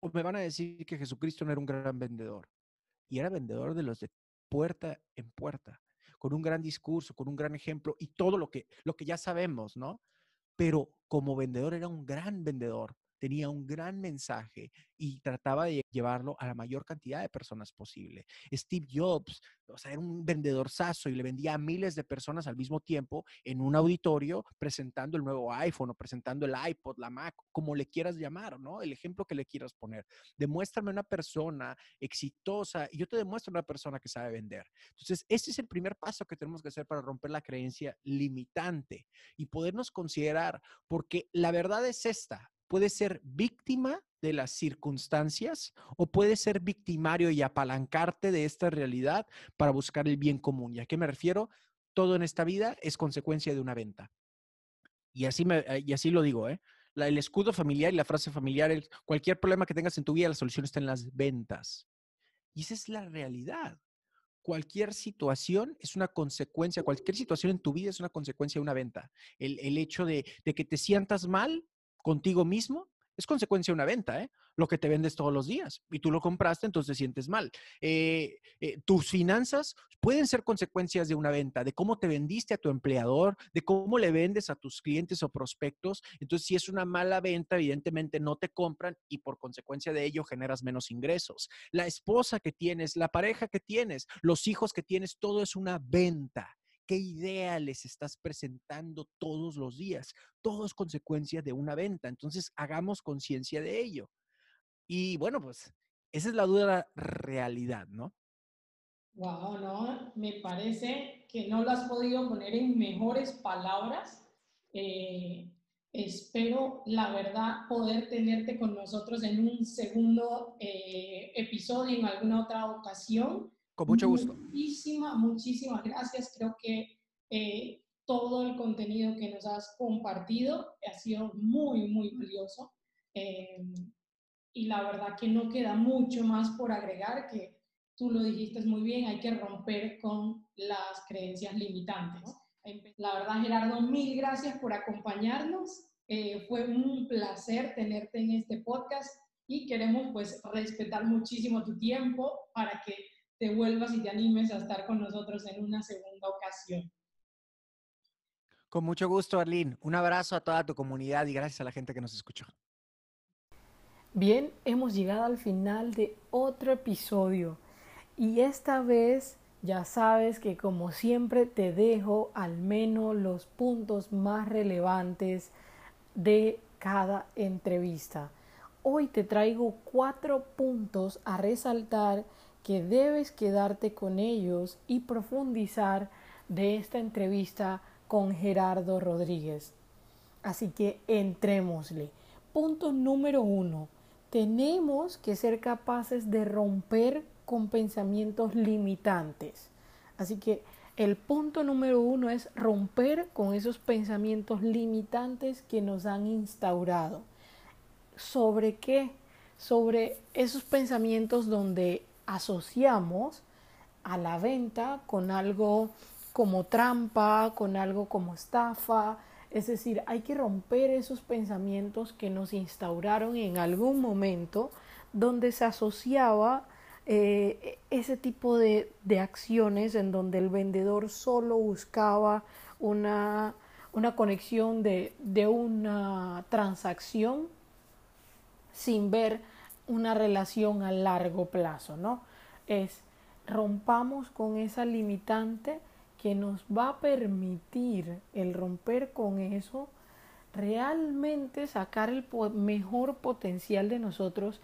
O 0.00 0.10
me 0.12 0.22
van 0.22 0.36
a 0.36 0.40
decir 0.40 0.86
que 0.86 0.96
Jesucristo 0.96 1.44
no 1.44 1.50
era 1.50 1.58
un 1.58 1.66
gran 1.66 1.98
vendedor. 1.98 2.48
Y 3.08 3.18
era 3.18 3.30
vendedor 3.30 3.74
de 3.74 3.82
los 3.82 4.00
de 4.00 4.10
puerta 4.48 5.00
en 5.16 5.30
puerta, 5.32 5.80
con 6.18 6.32
un 6.34 6.42
gran 6.42 6.62
discurso, 6.62 7.14
con 7.14 7.28
un 7.28 7.36
gran 7.36 7.54
ejemplo 7.54 7.96
y 7.98 8.08
todo 8.08 8.38
lo 8.38 8.50
que, 8.50 8.66
lo 8.84 8.94
que 8.94 9.04
ya 9.04 9.16
sabemos, 9.16 9.76
¿no? 9.76 10.00
Pero 10.56 10.94
como 11.08 11.34
vendedor 11.34 11.74
era 11.74 11.88
un 11.88 12.04
gran 12.04 12.44
vendedor 12.44 12.96
tenía 13.18 13.48
un 13.48 13.66
gran 13.66 14.00
mensaje 14.00 14.70
y 14.96 15.20
trataba 15.20 15.66
de 15.66 15.82
llevarlo 15.90 16.36
a 16.38 16.46
la 16.46 16.54
mayor 16.54 16.84
cantidad 16.84 17.20
de 17.20 17.28
personas 17.28 17.72
posible. 17.72 18.26
Steve 18.52 18.86
Jobs, 18.92 19.40
o 19.68 19.78
sea, 19.78 19.92
era 19.92 20.00
un 20.00 20.24
vendedor 20.24 20.70
saso 20.70 21.08
y 21.08 21.14
le 21.14 21.22
vendía 21.22 21.54
a 21.54 21.58
miles 21.58 21.94
de 21.94 22.04
personas 22.04 22.46
al 22.46 22.56
mismo 22.56 22.80
tiempo 22.80 23.24
en 23.44 23.60
un 23.60 23.76
auditorio 23.76 24.44
presentando 24.58 25.16
el 25.16 25.24
nuevo 25.24 25.52
iPhone 25.52 25.90
o 25.90 25.94
presentando 25.94 26.46
el 26.46 26.54
iPod, 26.68 26.98
la 26.98 27.10
Mac, 27.10 27.34
como 27.52 27.74
le 27.74 27.86
quieras 27.86 28.16
llamar, 28.16 28.58
¿no? 28.58 28.82
El 28.82 28.92
ejemplo 28.92 29.24
que 29.24 29.34
le 29.34 29.44
quieras 29.44 29.72
poner. 29.72 30.06
Demuéstrame 30.36 30.90
una 30.90 31.02
persona 31.02 31.76
exitosa 32.00 32.88
y 32.90 32.98
yo 32.98 33.06
te 33.06 33.16
demuestro 33.16 33.50
una 33.50 33.62
persona 33.62 34.00
que 34.00 34.08
sabe 34.08 34.32
vender. 34.32 34.66
Entonces, 34.90 35.24
ese 35.28 35.50
es 35.50 35.58
el 35.58 35.68
primer 35.68 35.96
paso 35.96 36.24
que 36.24 36.36
tenemos 36.36 36.62
que 36.62 36.68
hacer 36.68 36.86
para 36.86 37.02
romper 37.02 37.30
la 37.30 37.42
creencia 37.42 37.96
limitante 38.04 39.06
y 39.36 39.46
podernos 39.46 39.90
considerar, 39.90 40.60
porque 40.86 41.28
la 41.32 41.50
verdad 41.50 41.86
es 41.86 42.06
esta, 42.06 42.50
puede 42.68 42.90
ser 42.90 43.20
víctima 43.24 44.00
de 44.20 44.32
las 44.32 44.50
circunstancias 44.50 45.72
o 45.96 46.06
puede 46.06 46.36
ser 46.36 46.60
victimario 46.60 47.30
y 47.30 47.42
apalancarte 47.42 48.30
de 48.30 48.44
esta 48.44 48.70
realidad 48.70 49.26
para 49.56 49.72
buscar 49.72 50.06
el 50.08 50.16
bien 50.16 50.38
común. 50.38 50.74
¿Y 50.74 50.80
a 50.80 50.86
qué 50.86 50.96
me 50.96 51.06
refiero? 51.06 51.50
Todo 51.94 52.14
en 52.16 52.22
esta 52.22 52.44
vida 52.44 52.76
es 52.82 52.96
consecuencia 52.96 53.54
de 53.54 53.60
una 53.60 53.74
venta. 53.74 54.12
Y 55.12 55.24
así, 55.24 55.44
me, 55.44 55.58
eh, 55.58 55.82
y 55.84 55.92
así 55.92 56.10
lo 56.10 56.22
digo, 56.22 56.48
¿eh? 56.48 56.60
el 56.94 57.18
escudo 57.18 57.52
familiar 57.52 57.92
y 57.92 57.96
la 57.96 58.04
frase 58.04 58.30
familiar, 58.30 58.72
cualquier 59.04 59.38
problema 59.38 59.66
que 59.66 59.74
tengas 59.74 59.96
en 59.98 60.04
tu 60.04 60.12
vida, 60.12 60.28
la 60.28 60.34
solución 60.34 60.64
está 60.64 60.80
en 60.80 60.86
las 60.86 61.14
ventas. 61.14 61.86
Y 62.54 62.62
esa 62.62 62.74
es 62.74 62.88
la 62.88 63.08
realidad. 63.08 63.78
Cualquier 64.42 64.94
situación 64.94 65.76
es 65.78 65.94
una 65.94 66.08
consecuencia, 66.08 66.82
cualquier 66.82 67.16
situación 67.16 67.50
en 67.50 67.58
tu 67.60 67.72
vida 67.72 67.90
es 67.90 68.00
una 68.00 68.08
consecuencia 68.08 68.58
de 68.58 68.62
una 68.62 68.72
venta. 68.72 69.10
El, 69.38 69.58
el 69.60 69.78
hecho 69.78 70.04
de, 70.04 70.24
de 70.44 70.54
que 70.54 70.64
te 70.64 70.76
sientas 70.76 71.28
mal 71.28 71.64
contigo 72.08 72.42
mismo, 72.42 72.88
es 73.18 73.26
consecuencia 73.26 73.70
de 73.70 73.74
una 73.74 73.84
venta, 73.84 74.22
¿eh? 74.22 74.30
Lo 74.56 74.66
que 74.66 74.78
te 74.78 74.88
vendes 74.88 75.14
todos 75.14 75.30
los 75.30 75.46
días 75.46 75.82
y 75.90 75.98
tú 75.98 76.10
lo 76.10 76.22
compraste, 76.22 76.64
entonces 76.64 76.94
te 76.94 76.94
sientes 76.94 77.28
mal. 77.28 77.50
Eh, 77.82 78.38
eh, 78.60 78.80
tus 78.86 79.10
finanzas 79.10 79.74
pueden 80.00 80.26
ser 80.26 80.42
consecuencias 80.42 81.06
de 81.08 81.14
una 81.14 81.30
venta, 81.30 81.64
de 81.64 81.74
cómo 81.74 81.98
te 81.98 82.06
vendiste 82.06 82.54
a 82.54 82.56
tu 82.56 82.70
empleador, 82.70 83.36
de 83.52 83.60
cómo 83.60 83.98
le 83.98 84.10
vendes 84.10 84.48
a 84.48 84.56
tus 84.56 84.80
clientes 84.80 85.22
o 85.22 85.28
prospectos. 85.28 86.02
Entonces, 86.18 86.46
si 86.46 86.54
es 86.54 86.70
una 86.70 86.86
mala 86.86 87.20
venta, 87.20 87.56
evidentemente 87.56 88.20
no 88.20 88.36
te 88.36 88.48
compran 88.48 88.96
y 89.06 89.18
por 89.18 89.36
consecuencia 89.38 89.92
de 89.92 90.06
ello 90.06 90.24
generas 90.24 90.62
menos 90.62 90.90
ingresos. 90.90 91.50
La 91.72 91.86
esposa 91.86 92.40
que 92.40 92.52
tienes, 92.52 92.96
la 92.96 93.08
pareja 93.08 93.48
que 93.48 93.60
tienes, 93.60 94.06
los 94.22 94.46
hijos 94.46 94.72
que 94.72 94.82
tienes, 94.82 95.18
todo 95.18 95.42
es 95.42 95.56
una 95.56 95.78
venta 95.78 96.56
qué 96.88 96.96
idea 96.96 97.60
les 97.60 97.84
estás 97.84 98.16
presentando 98.16 99.06
todos 99.18 99.56
los 99.56 99.78
días. 99.78 100.12
Todo 100.42 100.66
es 100.66 100.74
consecuencia 100.74 101.42
de 101.42 101.52
una 101.52 101.76
venta. 101.76 102.08
Entonces, 102.08 102.50
hagamos 102.56 103.02
conciencia 103.02 103.60
de 103.60 103.80
ello. 103.80 104.10
Y 104.88 105.16
bueno, 105.18 105.40
pues 105.40 105.72
esa 106.12 106.30
es 106.30 106.34
la 106.34 106.46
dura 106.46 106.88
realidad, 106.96 107.86
¿no? 107.88 108.14
Wow, 109.14 109.58
no, 109.58 110.12
me 110.16 110.40
parece 110.40 111.26
que 111.28 111.46
no 111.46 111.62
lo 111.62 111.70
has 111.70 111.88
podido 111.88 112.28
poner 112.28 112.54
en 112.54 112.78
mejores 112.78 113.32
palabras. 113.32 114.26
Eh, 114.72 115.52
Espero, 115.92 116.82
la 116.84 117.12
verdad, 117.12 117.66
poder 117.68 118.10
tenerte 118.10 118.58
con 118.58 118.74
nosotros 118.74 119.22
en 119.22 119.48
un 119.48 119.64
segundo 119.64 120.56
eh, 120.60 121.32
episodio, 121.34 121.98
en 121.98 122.04
alguna 122.04 122.42
otra 122.42 122.66
ocasión. 122.70 123.50
Con 123.74 123.88
mucho 123.88 124.08
gusto. 124.08 124.34
Muchísimas, 124.34 124.52
muchísimas 124.96 125.82
gracias. 125.82 126.32
Creo 126.36 126.56
que 126.60 126.98
eh, 127.30 127.82
todo 128.06 128.46
el 128.46 128.56
contenido 128.56 129.14
que 129.16 129.30
nos 129.30 129.44
has 129.46 129.74
compartido 129.76 130.74
ha 130.88 130.92
sido 130.92 131.32
muy, 131.34 131.88
muy 131.88 132.10
valioso. 132.14 132.72
Eh, 133.14 133.58
y 134.54 134.66
la 134.66 134.82
verdad 134.82 135.16
que 135.18 135.28
no 135.28 135.50
queda 135.50 135.74
mucho 135.74 136.24
más 136.24 136.50
por 136.56 136.72
agregar, 136.72 137.28
que 137.30 137.58
tú 137.96 138.10
lo 138.10 138.22
dijiste 138.22 138.60
muy 138.62 138.82
bien, 138.82 139.06
hay 139.06 139.20
que 139.20 139.32
romper 139.32 140.00
con 140.00 140.46
las 140.56 141.04
creencias 141.08 141.54
limitantes. 141.54 142.34
La 142.96 143.14
verdad, 143.14 143.42
Gerardo, 143.42 143.80
mil 143.82 144.16
gracias 144.16 144.58
por 144.58 144.72
acompañarnos. 144.72 145.86
Eh, 146.08 146.46
fue 146.48 146.64
un 146.64 147.06
placer 147.06 147.74
tenerte 147.74 148.18
en 148.18 148.30
este 148.30 148.62
podcast 148.62 149.08
y 149.46 149.66
queremos 149.66 150.08
pues 150.12 150.40
respetar 150.52 151.04
muchísimo 151.06 151.62
tu 151.64 151.78
tiempo 151.78 152.38
para 152.54 152.82
que 152.84 152.94
te 153.38 153.54
vuelvas 153.54 153.92
y 153.94 154.02
te 154.02 154.10
animes 154.10 154.52
a 154.52 154.58
estar 154.58 154.84
con 154.86 155.00
nosotros 155.00 155.46
en 155.46 155.64
una 155.64 155.82
segunda 155.82 156.28
ocasión. 156.28 156.90
Con 158.68 158.84
mucho 158.84 159.08
gusto, 159.08 159.40
Arlene. 159.40 159.76
Un 159.80 159.94
abrazo 159.94 160.36
a 160.36 160.40
toda 160.40 160.64
tu 160.64 160.74
comunidad 160.74 161.26
y 161.26 161.32
gracias 161.32 161.60
a 161.60 161.64
la 161.64 161.72
gente 161.72 161.94
que 161.94 162.00
nos 162.00 162.14
escuchó. 162.14 162.46
Bien, 164.12 164.52
hemos 164.64 164.94
llegado 164.94 165.24
al 165.24 165.38
final 165.38 165.94
de 165.94 166.16
otro 166.30 166.72
episodio 166.72 167.56
y 168.16 168.40
esta 168.40 168.82
vez 168.82 169.38
ya 169.62 169.84
sabes 169.84 170.40
que 170.40 170.56
como 170.56 170.92
siempre 170.92 171.46
te 171.46 171.72
dejo 171.72 172.30
al 172.34 172.56
menos 172.56 173.16
los 173.16 173.46
puntos 173.46 174.12
más 174.12 174.48
relevantes 174.48 175.50
de 176.14 176.60
cada 176.78 177.26
entrevista. 177.36 178.30
Hoy 178.82 179.06
te 179.06 179.24
traigo 179.24 179.76
cuatro 179.84 180.44
puntos 180.56 181.20
a 181.24 181.36
resaltar 181.36 182.24
que 182.62 182.82
debes 182.82 183.30
quedarte 183.32 183.94
con 183.94 184.18
ellos 184.18 184.78
y 184.86 185.00
profundizar 185.00 186.10
de 186.48 186.76
esta 186.76 186.98
entrevista 186.98 187.82
con 188.08 188.34
Gerardo 188.34 189.00
Rodríguez. 189.00 189.72
Así 190.42 190.68
que 190.68 190.98
entrémosle. 191.06 192.10
Punto 192.52 192.92
número 192.92 193.42
uno. 193.42 193.88
Tenemos 194.30 195.18
que 195.18 195.36
ser 195.36 195.60
capaces 195.60 196.30
de 196.30 196.44
romper 196.44 197.22
con 197.44 197.68
pensamientos 197.68 198.54
limitantes. 198.54 199.70
Así 200.18 200.36
que 200.36 200.62
el 200.96 201.16
punto 201.16 201.62
número 201.62 202.00
uno 202.00 202.28
es 202.28 202.48
romper 202.56 203.28
con 203.32 203.54
esos 203.54 203.78
pensamientos 203.78 204.62
limitantes 204.62 205.62
que 205.62 205.80
nos 205.80 206.06
han 206.06 206.26
instaurado. 206.26 207.22
¿Sobre 208.16 208.76
qué? 208.76 209.12
Sobre 209.58 210.16
esos 210.34 210.64
pensamientos 210.64 211.46
donde 211.46 212.02
asociamos 212.28 213.42
a 214.04 214.18
la 214.18 214.38
venta 214.38 215.00
con 215.06 215.30
algo 215.30 215.90
como 216.32 216.64
trampa, 216.64 217.52
con 217.56 217.76
algo 217.76 218.06
como 218.08 218.34
estafa. 218.34 219.16
Es 219.50 219.66
decir, 219.66 220.02
hay 220.06 220.20
que 220.20 220.34
romper 220.34 220.90
esos 220.90 221.20
pensamientos 221.20 222.12
que 222.12 222.28
nos 222.28 222.52
instauraron 222.52 223.36
en 223.36 223.56
algún 223.56 224.00
momento 224.00 224.70
donde 225.12 225.52
se 225.52 225.64
asociaba 225.64 226.64
eh, 227.06 227.78
ese 227.90 228.18
tipo 228.18 228.58
de, 228.58 228.92
de, 229.04 229.20
acciones 229.20 229.94
en 229.94 230.12
donde 230.12 230.36
el 230.36 230.50
vendedor 230.50 231.08
solo 231.08 231.56
buscaba 231.56 232.44
una, 232.78 233.54
una 233.94 234.14
conexión 234.14 234.82
de, 234.82 235.14
de 235.18 235.46
una 235.46 236.44
transacción 236.50 237.48
sin 238.74 239.10
ver 239.10 239.40
una 239.88 240.14
relación 240.14 240.82
a 240.82 240.92
largo 240.92 241.46
plazo, 241.46 241.96
¿no? 241.96 242.22
Es 242.66 243.02
rompamos 243.46 244.30
con 244.30 244.58
esa 244.58 244.84
limitante 244.84 245.80
que 246.20 246.34
nos 246.34 246.64
va 246.64 246.90
a 246.90 246.98
permitir 246.98 248.18
el 248.34 248.52
romper 248.52 249.12
con 249.12 249.40
eso, 249.40 249.88
realmente 250.54 251.66
sacar 251.66 252.10
el 252.10 252.24
mejor 252.54 253.16
potencial 253.16 253.88
de 253.88 253.98
nosotros 253.98 254.60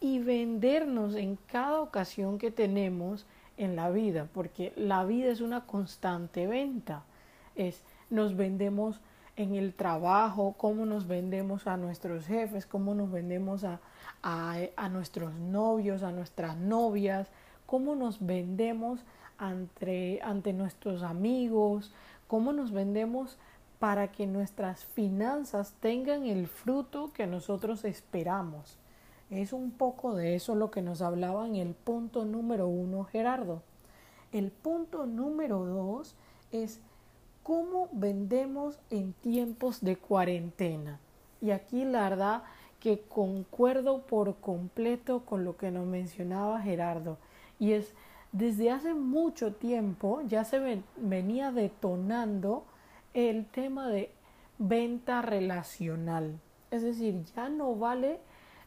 y 0.00 0.20
vendernos 0.20 1.14
en 1.16 1.36
cada 1.46 1.80
ocasión 1.80 2.38
que 2.38 2.50
tenemos 2.50 3.26
en 3.56 3.74
la 3.74 3.90
vida, 3.90 4.28
porque 4.32 4.72
la 4.76 5.04
vida 5.04 5.30
es 5.30 5.40
una 5.40 5.62
constante 5.62 6.46
venta. 6.46 7.02
Es 7.56 7.82
nos 8.10 8.36
vendemos 8.36 9.00
en 9.38 9.54
el 9.54 9.72
trabajo, 9.72 10.56
cómo 10.58 10.84
nos 10.84 11.06
vendemos 11.06 11.68
a 11.68 11.76
nuestros 11.76 12.26
jefes, 12.26 12.66
cómo 12.66 12.94
nos 12.94 13.12
vendemos 13.12 13.62
a, 13.62 13.80
a, 14.20 14.88
nuestros 14.88 15.32
novios, 15.34 16.02
a 16.02 16.10
nuestras 16.10 16.56
novias, 16.56 17.28
cómo 17.64 17.94
nos 17.94 18.26
vendemos 18.26 19.04
ante, 19.38 20.20
ante 20.24 20.52
nuestros 20.52 21.04
amigos, 21.04 21.92
cómo 22.26 22.52
nos 22.52 22.72
vendemos 22.72 23.38
para 23.78 24.10
que 24.10 24.26
nuestras 24.26 24.84
finanzas 24.84 25.72
tengan 25.78 26.26
el 26.26 26.48
fruto 26.48 27.12
que 27.12 27.28
nosotros 27.28 27.84
esperamos. 27.84 28.76
Es 29.30 29.52
un 29.52 29.70
poco 29.70 30.16
de 30.16 30.34
eso 30.34 30.56
lo 30.56 30.72
que 30.72 30.82
nos 30.82 31.00
hablaba 31.00 31.46
en 31.46 31.54
el 31.54 31.74
punto 31.74 32.24
número 32.24 32.66
uno 32.66 33.04
Gerardo. 33.04 33.62
El 34.32 34.50
punto 34.50 35.06
número 35.06 35.64
dos 35.64 36.16
es 36.50 36.80
cómo 37.48 37.88
vendemos 37.92 38.78
en 38.90 39.14
tiempos 39.14 39.80
de 39.80 39.96
cuarentena. 39.96 41.00
Y 41.40 41.50
aquí 41.50 41.86
la 41.86 42.10
verdad 42.10 42.42
que 42.78 43.00
concuerdo 43.08 44.02
por 44.02 44.36
completo 44.36 45.24
con 45.24 45.46
lo 45.46 45.56
que 45.56 45.70
nos 45.70 45.86
mencionaba 45.86 46.60
Gerardo. 46.60 47.16
Y 47.58 47.72
es 47.72 47.94
desde 48.32 48.70
hace 48.70 48.92
mucho 48.92 49.54
tiempo 49.54 50.20
ya 50.26 50.44
se 50.44 50.82
venía 50.98 51.50
detonando 51.50 52.66
el 53.14 53.46
tema 53.46 53.88
de 53.88 54.12
venta 54.58 55.22
relacional. 55.22 56.38
Es 56.70 56.82
decir, 56.82 57.24
ya 57.34 57.48
no 57.48 57.74
vale 57.74 58.20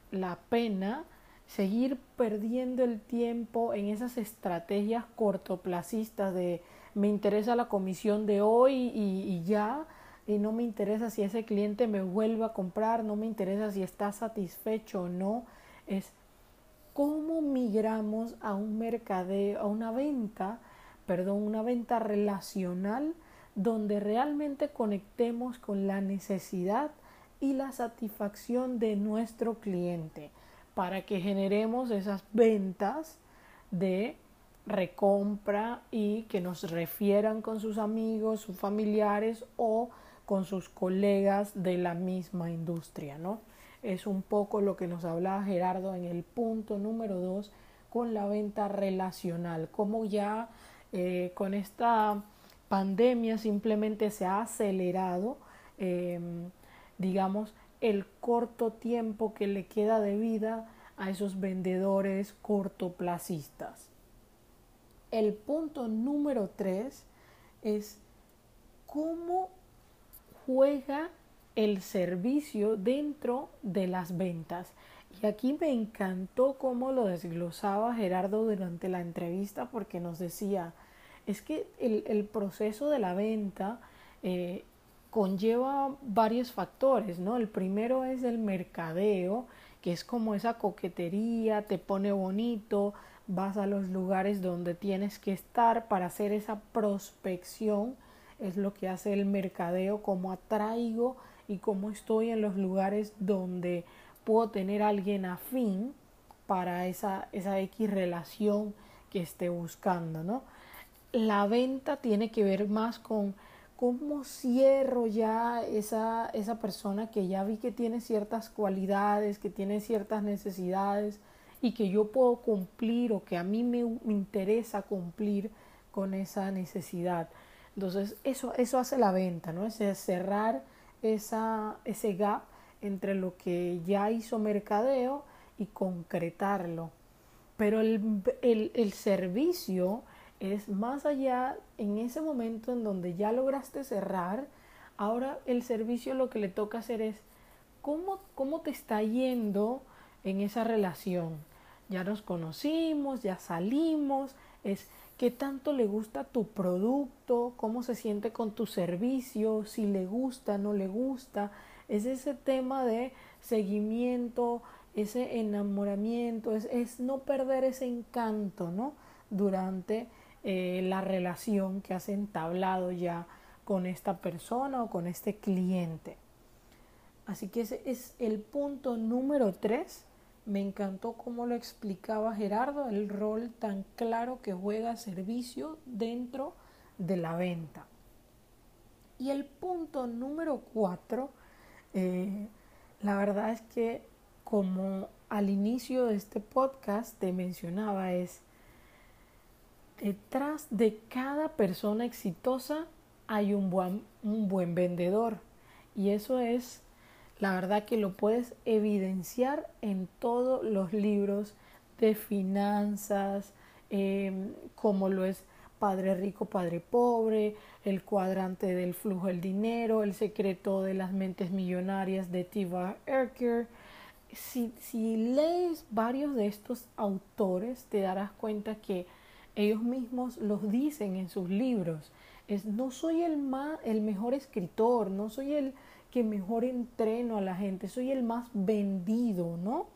la 0.09 0.39
pena 0.49 1.03
seguir 1.45 1.99
perdiendo 2.17 2.83
el 2.83 2.99
tiempo 2.99 3.75
en 3.75 3.89
esas 3.89 4.17
estrategias 4.17 5.05
cortoplacistas 5.15 6.33
de 6.33 6.63
me 6.93 7.07
interesa 7.07 7.55
la 7.55 7.69
comisión 7.69 8.25
de 8.25 8.41
hoy 8.41 8.91
y, 8.93 9.43
ya, 9.43 9.85
y 10.27 10.37
no 10.37 10.51
me 10.51 10.63
interesa 10.63 11.09
si 11.09 11.23
ese 11.23 11.45
cliente 11.45 11.87
me 11.87 12.01
vuelve 12.01 12.45
a 12.45 12.53
comprar, 12.53 13.03
no 13.03 13.15
me 13.15 13.25
interesa 13.25 13.71
si 13.71 13.83
está 13.83 14.11
satisfecho 14.11 15.03
o 15.03 15.09
no. 15.09 15.45
Es 15.87 16.11
cómo 16.93 17.41
migramos 17.41 18.35
a 18.41 18.53
un 18.53 18.77
mercadeo, 18.77 19.59
a 19.59 19.65
una 19.65 19.91
venta, 19.91 20.59
perdón, 21.05 21.43
una 21.43 21.61
venta 21.61 21.99
relacional 21.99 23.13
donde 23.55 23.99
realmente 23.99 24.69
conectemos 24.69 25.59
con 25.59 25.87
la 25.87 26.01
necesidad 26.01 26.91
y 27.39 27.53
la 27.53 27.71
satisfacción 27.71 28.79
de 28.79 28.95
nuestro 28.95 29.55
cliente 29.55 30.31
para 30.73 31.05
que 31.05 31.19
generemos 31.19 31.91
esas 31.91 32.23
ventas 32.31 33.17
de 33.71 34.15
recompra 34.65 35.81
y 35.91 36.23
que 36.23 36.41
nos 36.41 36.69
refieran 36.69 37.41
con 37.41 37.59
sus 37.59 37.77
amigos, 37.77 38.41
sus 38.41 38.57
familiares 38.57 39.45
o 39.57 39.89
con 40.25 40.45
sus 40.45 40.69
colegas 40.69 41.51
de 41.55 41.77
la 41.77 41.93
misma 41.93 42.51
industria, 42.51 43.17
¿no? 43.17 43.39
es 43.83 44.05
un 44.05 44.21
poco 44.21 44.61
lo 44.61 44.77
que 44.77 44.87
nos 44.87 45.05
hablaba 45.05 45.43
Gerardo 45.43 45.95
en 45.95 46.05
el 46.05 46.23
punto 46.23 46.77
número 46.77 47.19
dos 47.19 47.51
con 47.89 48.13
la 48.13 48.25
venta 48.25 48.67
relacional, 48.67 49.69
como 49.71 50.05
ya 50.05 50.49
eh, 50.93 51.31
con 51.35 51.53
esta 51.53 52.23
pandemia 52.69 53.37
simplemente 53.37 54.11
se 54.11 54.25
ha 54.25 54.41
acelerado, 54.41 55.37
em, 55.77 56.51
digamos, 56.97 57.53
el 57.81 58.05
corto 58.21 58.71
tiempo 58.71 59.33
que 59.33 59.47
le 59.47 59.65
queda 59.65 59.99
de 59.99 60.17
vida 60.17 60.69
a 60.95 61.09
esos 61.09 61.39
vendedores 61.39 62.33
cortoplacistas. 62.41 63.90
El 65.11 65.33
punto 65.33 65.87
número 65.87 66.49
tres 66.55 67.03
es 67.61 67.99
cómo 68.87 69.49
juega 70.45 71.09
el 71.55 71.81
servicio 71.81 72.77
dentro 72.77 73.49
de 73.61 73.87
las 73.87 74.17
ventas. 74.17 74.71
Y 75.21 75.25
aquí 75.25 75.57
me 75.59 75.71
encantó 75.71 76.53
cómo 76.53 76.91
lo 76.91 77.05
desglosaba 77.05 77.93
Gerardo 77.95 78.45
durante 78.45 78.87
la 78.87 79.01
entrevista 79.01 79.65
porque 79.65 79.99
nos 79.99 80.19
decía, 80.19 80.73
es 81.27 81.41
que 81.41 81.67
el, 81.79 82.25
proceso 82.25 82.89
de 82.89 82.99
la 82.99 83.13
venta 83.13 83.79
eh, 84.23 84.63
conlleva 85.09 85.95
varios 86.01 86.51
factores, 86.51 87.19
¿no? 87.19 87.35
El 87.35 87.49
primero 87.49 88.05
es 88.05 88.23
el 88.23 88.37
mercadeo, 88.37 89.45
que 89.81 89.91
es 89.91 90.05
como 90.05 90.35
esa 90.35 90.57
coquetería, 90.57 91.63
te 91.63 91.77
pone 91.77 92.11
bonito, 92.13 92.93
vas 93.33 93.57
a 93.57 93.65
los 93.65 93.89
lugares 93.89 94.41
donde 94.41 94.73
tienes 94.73 95.17
que 95.17 95.31
estar 95.31 95.87
para 95.87 96.07
hacer 96.07 96.33
esa 96.33 96.59
prospección, 96.73 97.95
es 98.39 98.57
lo 98.57 98.73
que 98.73 98.89
hace 98.89 99.13
el 99.13 99.25
mercadeo, 99.25 100.01
como 100.01 100.31
atraigo 100.31 101.15
y 101.47 101.57
cómo 101.57 101.91
estoy 101.91 102.29
en 102.29 102.41
los 102.41 102.57
lugares 102.57 103.13
donde 103.19 103.85
puedo 104.25 104.49
tener 104.49 104.83
a 104.83 104.89
alguien 104.89 105.25
afín 105.25 105.93
para 106.45 106.87
esa, 106.87 107.29
esa 107.31 107.59
X 107.59 107.89
relación 107.89 108.73
que 109.09 109.21
esté 109.21 109.49
buscando, 109.49 110.23
¿no? 110.23 110.43
La 111.13 111.47
venta 111.47 111.97
tiene 111.97 112.31
que 112.31 112.43
ver 112.43 112.67
más 112.67 112.99
con 112.99 113.33
cómo 113.77 114.23
cierro 114.23 115.07
ya 115.07 115.63
esa, 115.63 116.29
esa 116.33 116.59
persona 116.59 117.09
que 117.09 117.27
ya 117.27 117.43
vi 117.43 117.57
que 117.57 117.71
tiene 117.71 118.01
ciertas 118.01 118.49
cualidades, 118.49 119.39
que 119.39 119.49
tiene 119.49 119.79
ciertas 119.79 120.23
necesidades 120.23 121.19
y 121.61 121.73
que 121.73 121.89
yo 121.89 122.11
puedo 122.11 122.37
cumplir 122.37 123.13
o 123.13 123.23
que 123.23 123.37
a 123.37 123.43
mí 123.43 123.63
me, 123.63 123.79
interesa 124.11 124.81
cumplir 124.81 125.51
con 125.91 126.13
esa 126.13 126.51
necesidad. 126.51 127.29
Entonces, 127.75 128.15
eso, 128.23 128.53
eso 128.55 128.79
hace 128.79 128.97
la 128.97 129.11
venta, 129.11 129.53
¿no? 129.53 129.65
Es 129.65 129.77
cerrar 129.97 130.63
esa, 131.01 131.77
ese 131.85 132.13
gap 132.13 132.43
entre 132.81 133.15
lo 133.15 133.37
que 133.37 133.81
ya 133.85 134.09
hizo 134.11 134.39
mercadeo 134.39 135.23
y 135.57 135.67
concretarlo. 135.67 136.89
Pero 137.57 137.79
el, 137.79 138.23
el, 138.41 138.71
el 138.73 138.93
servicio 138.93 140.03
es 140.39 140.67
más 140.67 141.05
allá 141.05 141.57
en 141.77 141.99
ese 141.99 142.19
momento 142.21 142.73
en 142.73 142.83
donde 142.83 143.15
ya 143.15 143.31
lograste 143.31 143.83
cerrar, 143.83 144.47
ahora 144.97 145.37
el 145.45 145.61
servicio 145.61 146.15
lo 146.15 146.31
que 146.31 146.39
le 146.39 146.47
toca 146.49 146.79
hacer 146.79 147.01
es 147.01 147.21
cómo, 147.81 148.19
cómo 148.33 148.61
te 148.61 148.71
está 148.71 149.03
yendo 149.03 149.83
en 150.23 150.41
esa 150.41 150.63
relación. 150.63 151.37
Ya 151.91 152.05
nos 152.05 152.21
conocimos, 152.21 153.21
ya 153.21 153.37
salimos, 153.37 154.31
es 154.63 154.87
qué 155.17 155.29
tanto 155.29 155.73
le 155.73 155.85
gusta 155.85 156.23
tu 156.23 156.47
producto, 156.47 157.53
cómo 157.57 157.83
se 157.83 157.95
siente 157.95 158.31
con 158.31 158.51
tu 158.51 158.65
servicio, 158.65 159.65
si 159.65 159.85
le 159.85 160.05
gusta, 160.05 160.57
no 160.57 160.73
le 160.73 160.87
gusta. 160.87 161.51
Es 161.89 162.05
ese 162.05 162.33
tema 162.33 162.85
de 162.85 163.11
seguimiento, 163.41 164.61
ese 164.95 165.41
enamoramiento, 165.41 166.55
es, 166.55 166.65
es 166.71 167.01
no 167.01 167.19
perder 167.19 167.65
ese 167.65 167.85
encanto, 167.85 168.71
¿no? 168.71 168.93
Durante 169.29 170.07
eh, 170.45 170.81
la 170.83 171.01
relación 171.01 171.81
que 171.81 171.93
has 171.93 172.07
entablado 172.07 172.93
ya 172.93 173.27
con 173.65 173.85
esta 173.85 174.17
persona 174.19 174.81
o 174.81 174.89
con 174.89 175.07
este 175.07 175.35
cliente. 175.35 176.15
Así 177.25 177.49
que 177.49 177.61
ese 177.61 177.81
es 177.85 178.15
el 178.17 178.39
punto 178.39 178.95
número 178.95 179.53
tres. 179.53 180.05
Me 180.45 180.59
encantó 180.59 181.13
cómo 181.13 181.45
lo 181.45 181.55
explicaba 181.55 182.35
Gerardo, 182.35 182.89
el 182.89 183.09
rol 183.09 183.51
tan 183.59 183.85
claro 183.95 184.41
que 184.41 184.53
juega 184.53 184.95
servicio 184.97 185.77
dentro 185.85 186.53
de 186.97 187.17
la 187.17 187.35
venta. 187.35 187.85
Y 189.19 189.29
el 189.29 189.45
punto 189.45 190.07
número 190.07 190.61
cuatro, 190.73 191.29
eh, 191.93 192.47
la 193.01 193.17
verdad 193.17 193.51
es 193.51 193.61
que 193.61 194.03
como 194.43 195.09
al 195.29 195.49
inicio 195.49 196.07
de 196.07 196.15
este 196.15 196.39
podcast 196.39 197.17
te 197.19 197.31
mencionaba, 197.31 198.13
es 198.13 198.41
detrás 200.01 200.67
de 200.71 200.99
cada 201.09 201.49
persona 201.49 202.05
exitosa 202.05 202.87
hay 203.27 203.53
un 203.53 203.69
buen, 203.69 204.03
un 204.23 204.49
buen 204.49 204.75
vendedor. 204.75 205.37
Y 205.95 206.09
eso 206.09 206.39
es, 206.39 206.81
la 207.41 207.55
verdad 207.55 207.85
que 207.85 207.97
lo 207.97 208.15
puedes 208.15 208.53
evidenciar 208.65 209.67
en 209.81 210.07
todos 210.19 210.63
los 210.63 210.93
libros 210.93 211.55
de 211.99 212.13
finanzas, 212.13 213.51
em, 213.89 214.53
como 214.75 215.09
lo 215.09 215.25
es 215.25 215.43
Padre 215.79 216.13
Rico, 216.13 216.45
Padre 216.45 216.79
Pobre, 216.79 217.55
El 217.83 218.03
cuadrante 218.03 218.75
del 218.75 218.93
flujo 218.93 219.25
del 219.25 219.41
dinero, 219.41 220.03
El 220.03 220.13
secreto 220.13 220.83
de 220.83 220.93
las 220.93 221.13
mentes 221.13 221.49
millonarias 221.49 222.31
de 222.31 222.43
Tiva 222.43 222.97
Erker. 223.07 223.65
Si, 224.31 224.71
si 224.79 225.17
lees 225.17 225.83
varios 225.89 226.35
de 226.35 226.45
estos 226.45 226.85
autores, 226.95 227.85
te 227.85 228.01
darás 228.01 228.31
cuenta 228.33 228.75
que 228.75 229.07
ellos 229.55 229.81
mismos 229.81 230.37
los 230.37 230.69
dicen 230.69 231.15
en 231.15 231.27
sus 231.27 231.49
libros. 231.49 232.11
Es, 232.47 232.65
no 232.65 232.91
soy 232.91 233.23
el, 233.23 233.37
más, 233.37 233.79
el 233.83 234.01
mejor 234.01 234.35
escritor, 234.35 235.09
no 235.09 235.31
soy 235.31 235.53
el 235.53 235.73
que 236.11 236.23
mejor 236.23 236.65
entreno 236.65 237.37
a 237.37 237.41
la 237.41 237.55
gente, 237.55 237.87
soy 237.87 238.11
el 238.11 238.23
más 238.23 238.49
vendido, 238.53 239.57
¿no? 239.57 239.87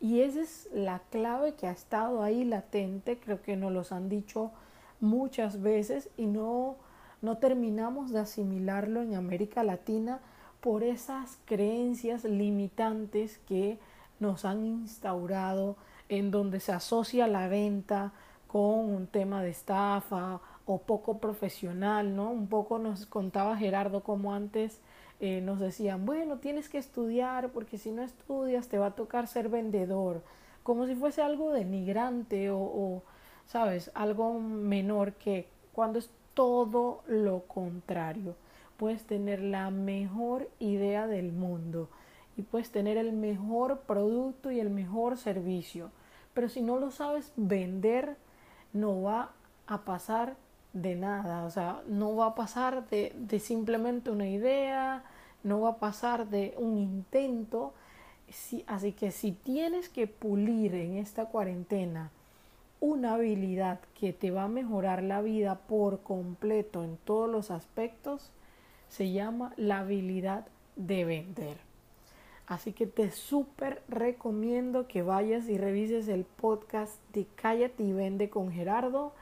Y 0.00 0.20
esa 0.20 0.40
es 0.40 0.68
la 0.72 1.00
clave 1.10 1.54
que 1.54 1.66
ha 1.66 1.72
estado 1.72 2.22
ahí 2.22 2.44
latente, 2.44 3.18
creo 3.18 3.42
que 3.42 3.56
nos 3.56 3.72
los 3.72 3.92
han 3.92 4.08
dicho 4.08 4.52
muchas 5.00 5.60
veces 5.60 6.10
y 6.16 6.26
no, 6.26 6.76
no 7.22 7.38
terminamos 7.38 8.12
de 8.12 8.20
asimilarlo 8.20 9.02
en 9.02 9.14
América 9.14 9.64
Latina 9.64 10.20
por 10.60 10.82
esas 10.82 11.38
creencias 11.44 12.24
limitantes 12.24 13.38
que 13.46 13.78
nos 14.20 14.44
han 14.44 14.64
instaurado 14.64 15.76
en 16.08 16.30
donde 16.30 16.60
se 16.60 16.72
asocia 16.72 17.26
la 17.26 17.48
venta 17.48 18.12
con 18.46 18.94
un 18.94 19.06
tema 19.06 19.42
de 19.42 19.50
estafa 19.50 20.40
o 20.66 20.78
poco 20.78 21.18
profesional, 21.18 22.14
¿no? 22.14 22.30
Un 22.30 22.48
poco 22.48 22.78
nos 22.78 23.06
contaba 23.06 23.56
Gerardo 23.56 24.02
como 24.02 24.34
antes 24.34 24.80
eh, 25.20 25.40
nos 25.40 25.60
decían, 25.60 26.04
bueno, 26.06 26.38
tienes 26.38 26.68
que 26.68 26.78
estudiar 26.78 27.50
porque 27.50 27.78
si 27.78 27.90
no 27.90 28.02
estudias 28.02 28.68
te 28.68 28.78
va 28.78 28.86
a 28.86 28.94
tocar 28.94 29.26
ser 29.28 29.48
vendedor, 29.48 30.22
como 30.62 30.86
si 30.86 30.94
fuese 30.94 31.22
algo 31.22 31.52
denigrante 31.52 32.50
o, 32.50 32.58
o 32.58 33.02
sabes, 33.46 33.90
algo 33.94 34.38
menor 34.40 35.14
que 35.14 35.48
cuando 35.72 35.98
es 35.98 36.10
todo 36.34 37.02
lo 37.06 37.44
contrario. 37.44 38.34
Puedes 38.76 39.04
tener 39.04 39.40
la 39.40 39.70
mejor 39.70 40.50
idea 40.58 41.06
del 41.06 41.32
mundo 41.32 41.88
y 42.36 42.42
puedes 42.42 42.70
tener 42.70 42.98
el 42.98 43.12
mejor 43.12 43.80
producto 43.80 44.50
y 44.50 44.60
el 44.60 44.68
mejor 44.68 45.16
servicio, 45.16 45.90
pero 46.34 46.50
si 46.50 46.60
no 46.60 46.78
lo 46.78 46.90
sabes 46.90 47.32
vender, 47.36 48.16
no 48.74 49.00
va 49.02 49.32
a 49.66 49.84
pasar 49.84 50.36
de 50.76 50.94
nada, 50.94 51.44
o 51.44 51.50
sea, 51.50 51.80
no 51.88 52.14
va 52.16 52.26
a 52.26 52.34
pasar 52.34 52.86
de, 52.90 53.40
simplemente 53.40 54.10
una 54.10 54.28
idea, 54.28 55.04
no 55.42 55.62
va 55.62 55.70
a 55.70 55.76
pasar 55.76 56.28
de 56.28 56.54
un 56.58 56.76
intento. 56.76 57.72
así 58.66 58.92
que 58.92 59.10
si 59.10 59.32
tienes 59.32 59.88
que 59.88 60.06
pulir 60.06 60.74
en 60.74 60.98
esta 60.98 61.26
cuarentena 61.26 62.10
una 62.78 63.14
habilidad 63.14 63.80
que 63.98 64.12
te 64.12 64.30
va 64.30 64.44
a 64.44 64.48
mejorar 64.48 65.02
la 65.02 65.22
vida 65.22 65.54
por 65.66 66.00
completo 66.02 66.84
en 66.84 66.98
todos 66.98 67.30
los 67.30 67.50
aspectos, 67.50 68.30
se 68.90 69.12
llama 69.12 69.54
la 69.56 69.78
habilidad 69.78 70.46
de 70.76 71.06
vender. 71.06 71.56
Así 72.46 72.72
que 72.72 72.86
te 72.86 73.10
súper 73.10 73.82
recomiendo 73.88 74.86
que 74.86 75.00
vayas 75.00 75.48
y 75.48 75.56
revises 75.56 76.06
el 76.08 76.24
podcast 76.24 77.00
de 77.14 77.26
Cállate 77.34 77.82
y 77.82 77.92
Vende 77.92 78.28
con 78.28 78.52
Gerardo. 78.52 79.14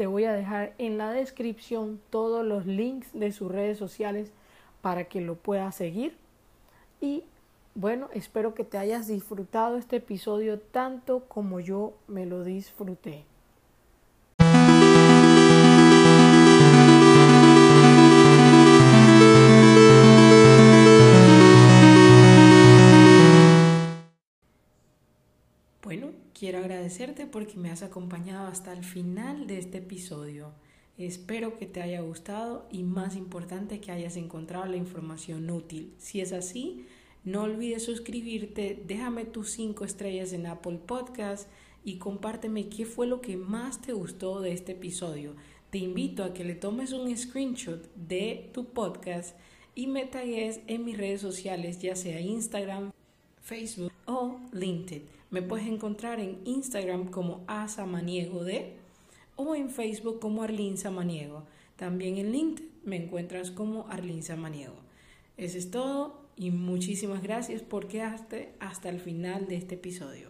Te 0.00 0.06
voy 0.06 0.24
a 0.24 0.32
dejar 0.32 0.72
en 0.78 0.96
la 0.96 1.12
descripción 1.12 2.00
todos 2.08 2.42
los 2.42 2.64
links 2.64 3.12
de 3.12 3.32
sus 3.32 3.52
redes 3.52 3.76
sociales 3.76 4.32
para 4.80 5.04
que 5.04 5.20
lo 5.20 5.34
puedas 5.34 5.74
seguir. 5.74 6.16
Y 7.02 7.24
bueno, 7.74 8.08
espero 8.14 8.54
que 8.54 8.64
te 8.64 8.78
hayas 8.78 9.08
disfrutado 9.08 9.76
este 9.76 9.96
episodio 9.96 10.58
tanto 10.58 11.26
como 11.28 11.60
yo 11.60 11.92
me 12.08 12.24
lo 12.24 12.44
disfruté. 12.44 13.26
Quiero 26.40 26.60
agradecerte 26.60 27.26
porque 27.26 27.58
me 27.58 27.70
has 27.70 27.82
acompañado 27.82 28.46
hasta 28.48 28.72
el 28.72 28.82
final 28.82 29.46
de 29.46 29.58
este 29.58 29.76
episodio. 29.76 30.54
Espero 30.96 31.58
que 31.58 31.66
te 31.66 31.82
haya 31.82 32.00
gustado 32.00 32.66
y 32.72 32.82
más 32.82 33.14
importante 33.14 33.78
que 33.78 33.92
hayas 33.92 34.16
encontrado 34.16 34.64
la 34.64 34.78
información 34.78 35.50
útil. 35.50 35.92
Si 35.98 36.22
es 36.22 36.32
así, 36.32 36.86
no 37.24 37.42
olvides 37.42 37.84
suscribirte, 37.84 38.82
déjame 38.86 39.26
tus 39.26 39.50
5 39.50 39.84
estrellas 39.84 40.32
en 40.32 40.46
Apple 40.46 40.78
Podcast 40.78 41.46
y 41.84 41.98
compárteme 41.98 42.70
qué 42.70 42.86
fue 42.86 43.06
lo 43.06 43.20
que 43.20 43.36
más 43.36 43.82
te 43.82 43.92
gustó 43.92 44.40
de 44.40 44.52
este 44.52 44.72
episodio. 44.72 45.34
Te 45.68 45.76
invito 45.76 46.24
a 46.24 46.32
que 46.32 46.44
le 46.44 46.54
tomes 46.54 46.92
un 46.92 47.14
screenshot 47.14 47.86
de 47.96 48.48
tu 48.54 48.64
podcast 48.64 49.36
y 49.74 49.88
me 49.88 50.06
tagues 50.06 50.60
en 50.68 50.86
mis 50.86 50.96
redes 50.96 51.20
sociales, 51.20 51.80
ya 51.80 51.94
sea 51.96 52.18
Instagram, 52.18 52.92
Facebook 53.42 53.92
o 54.06 54.40
LinkedIn. 54.52 55.19
Me 55.30 55.42
puedes 55.42 55.66
encontrar 55.68 56.18
en 56.18 56.40
Instagram 56.44 57.08
como 57.10 57.44
asamaniego 57.46 58.42
de 58.42 58.74
o 59.36 59.54
en 59.54 59.70
Facebook 59.70 60.18
como 60.18 60.42
Arlín 60.42 60.76
Samaniego. 60.76 61.44
También 61.76 62.18
en 62.18 62.32
LinkedIn 62.32 62.70
me 62.84 62.96
encuentras 62.96 63.50
como 63.50 63.86
Arlín 63.88 64.22
Samaniego. 64.22 64.74
Eso 65.36 65.56
es 65.56 65.70
todo 65.70 66.20
y 66.36 66.50
muchísimas 66.50 67.22
gracias 67.22 67.62
por 67.62 67.86
quedarte 67.86 68.54
hasta 68.58 68.88
el 68.88 68.98
final 68.98 69.46
de 69.46 69.56
este 69.56 69.76
episodio. 69.76 70.29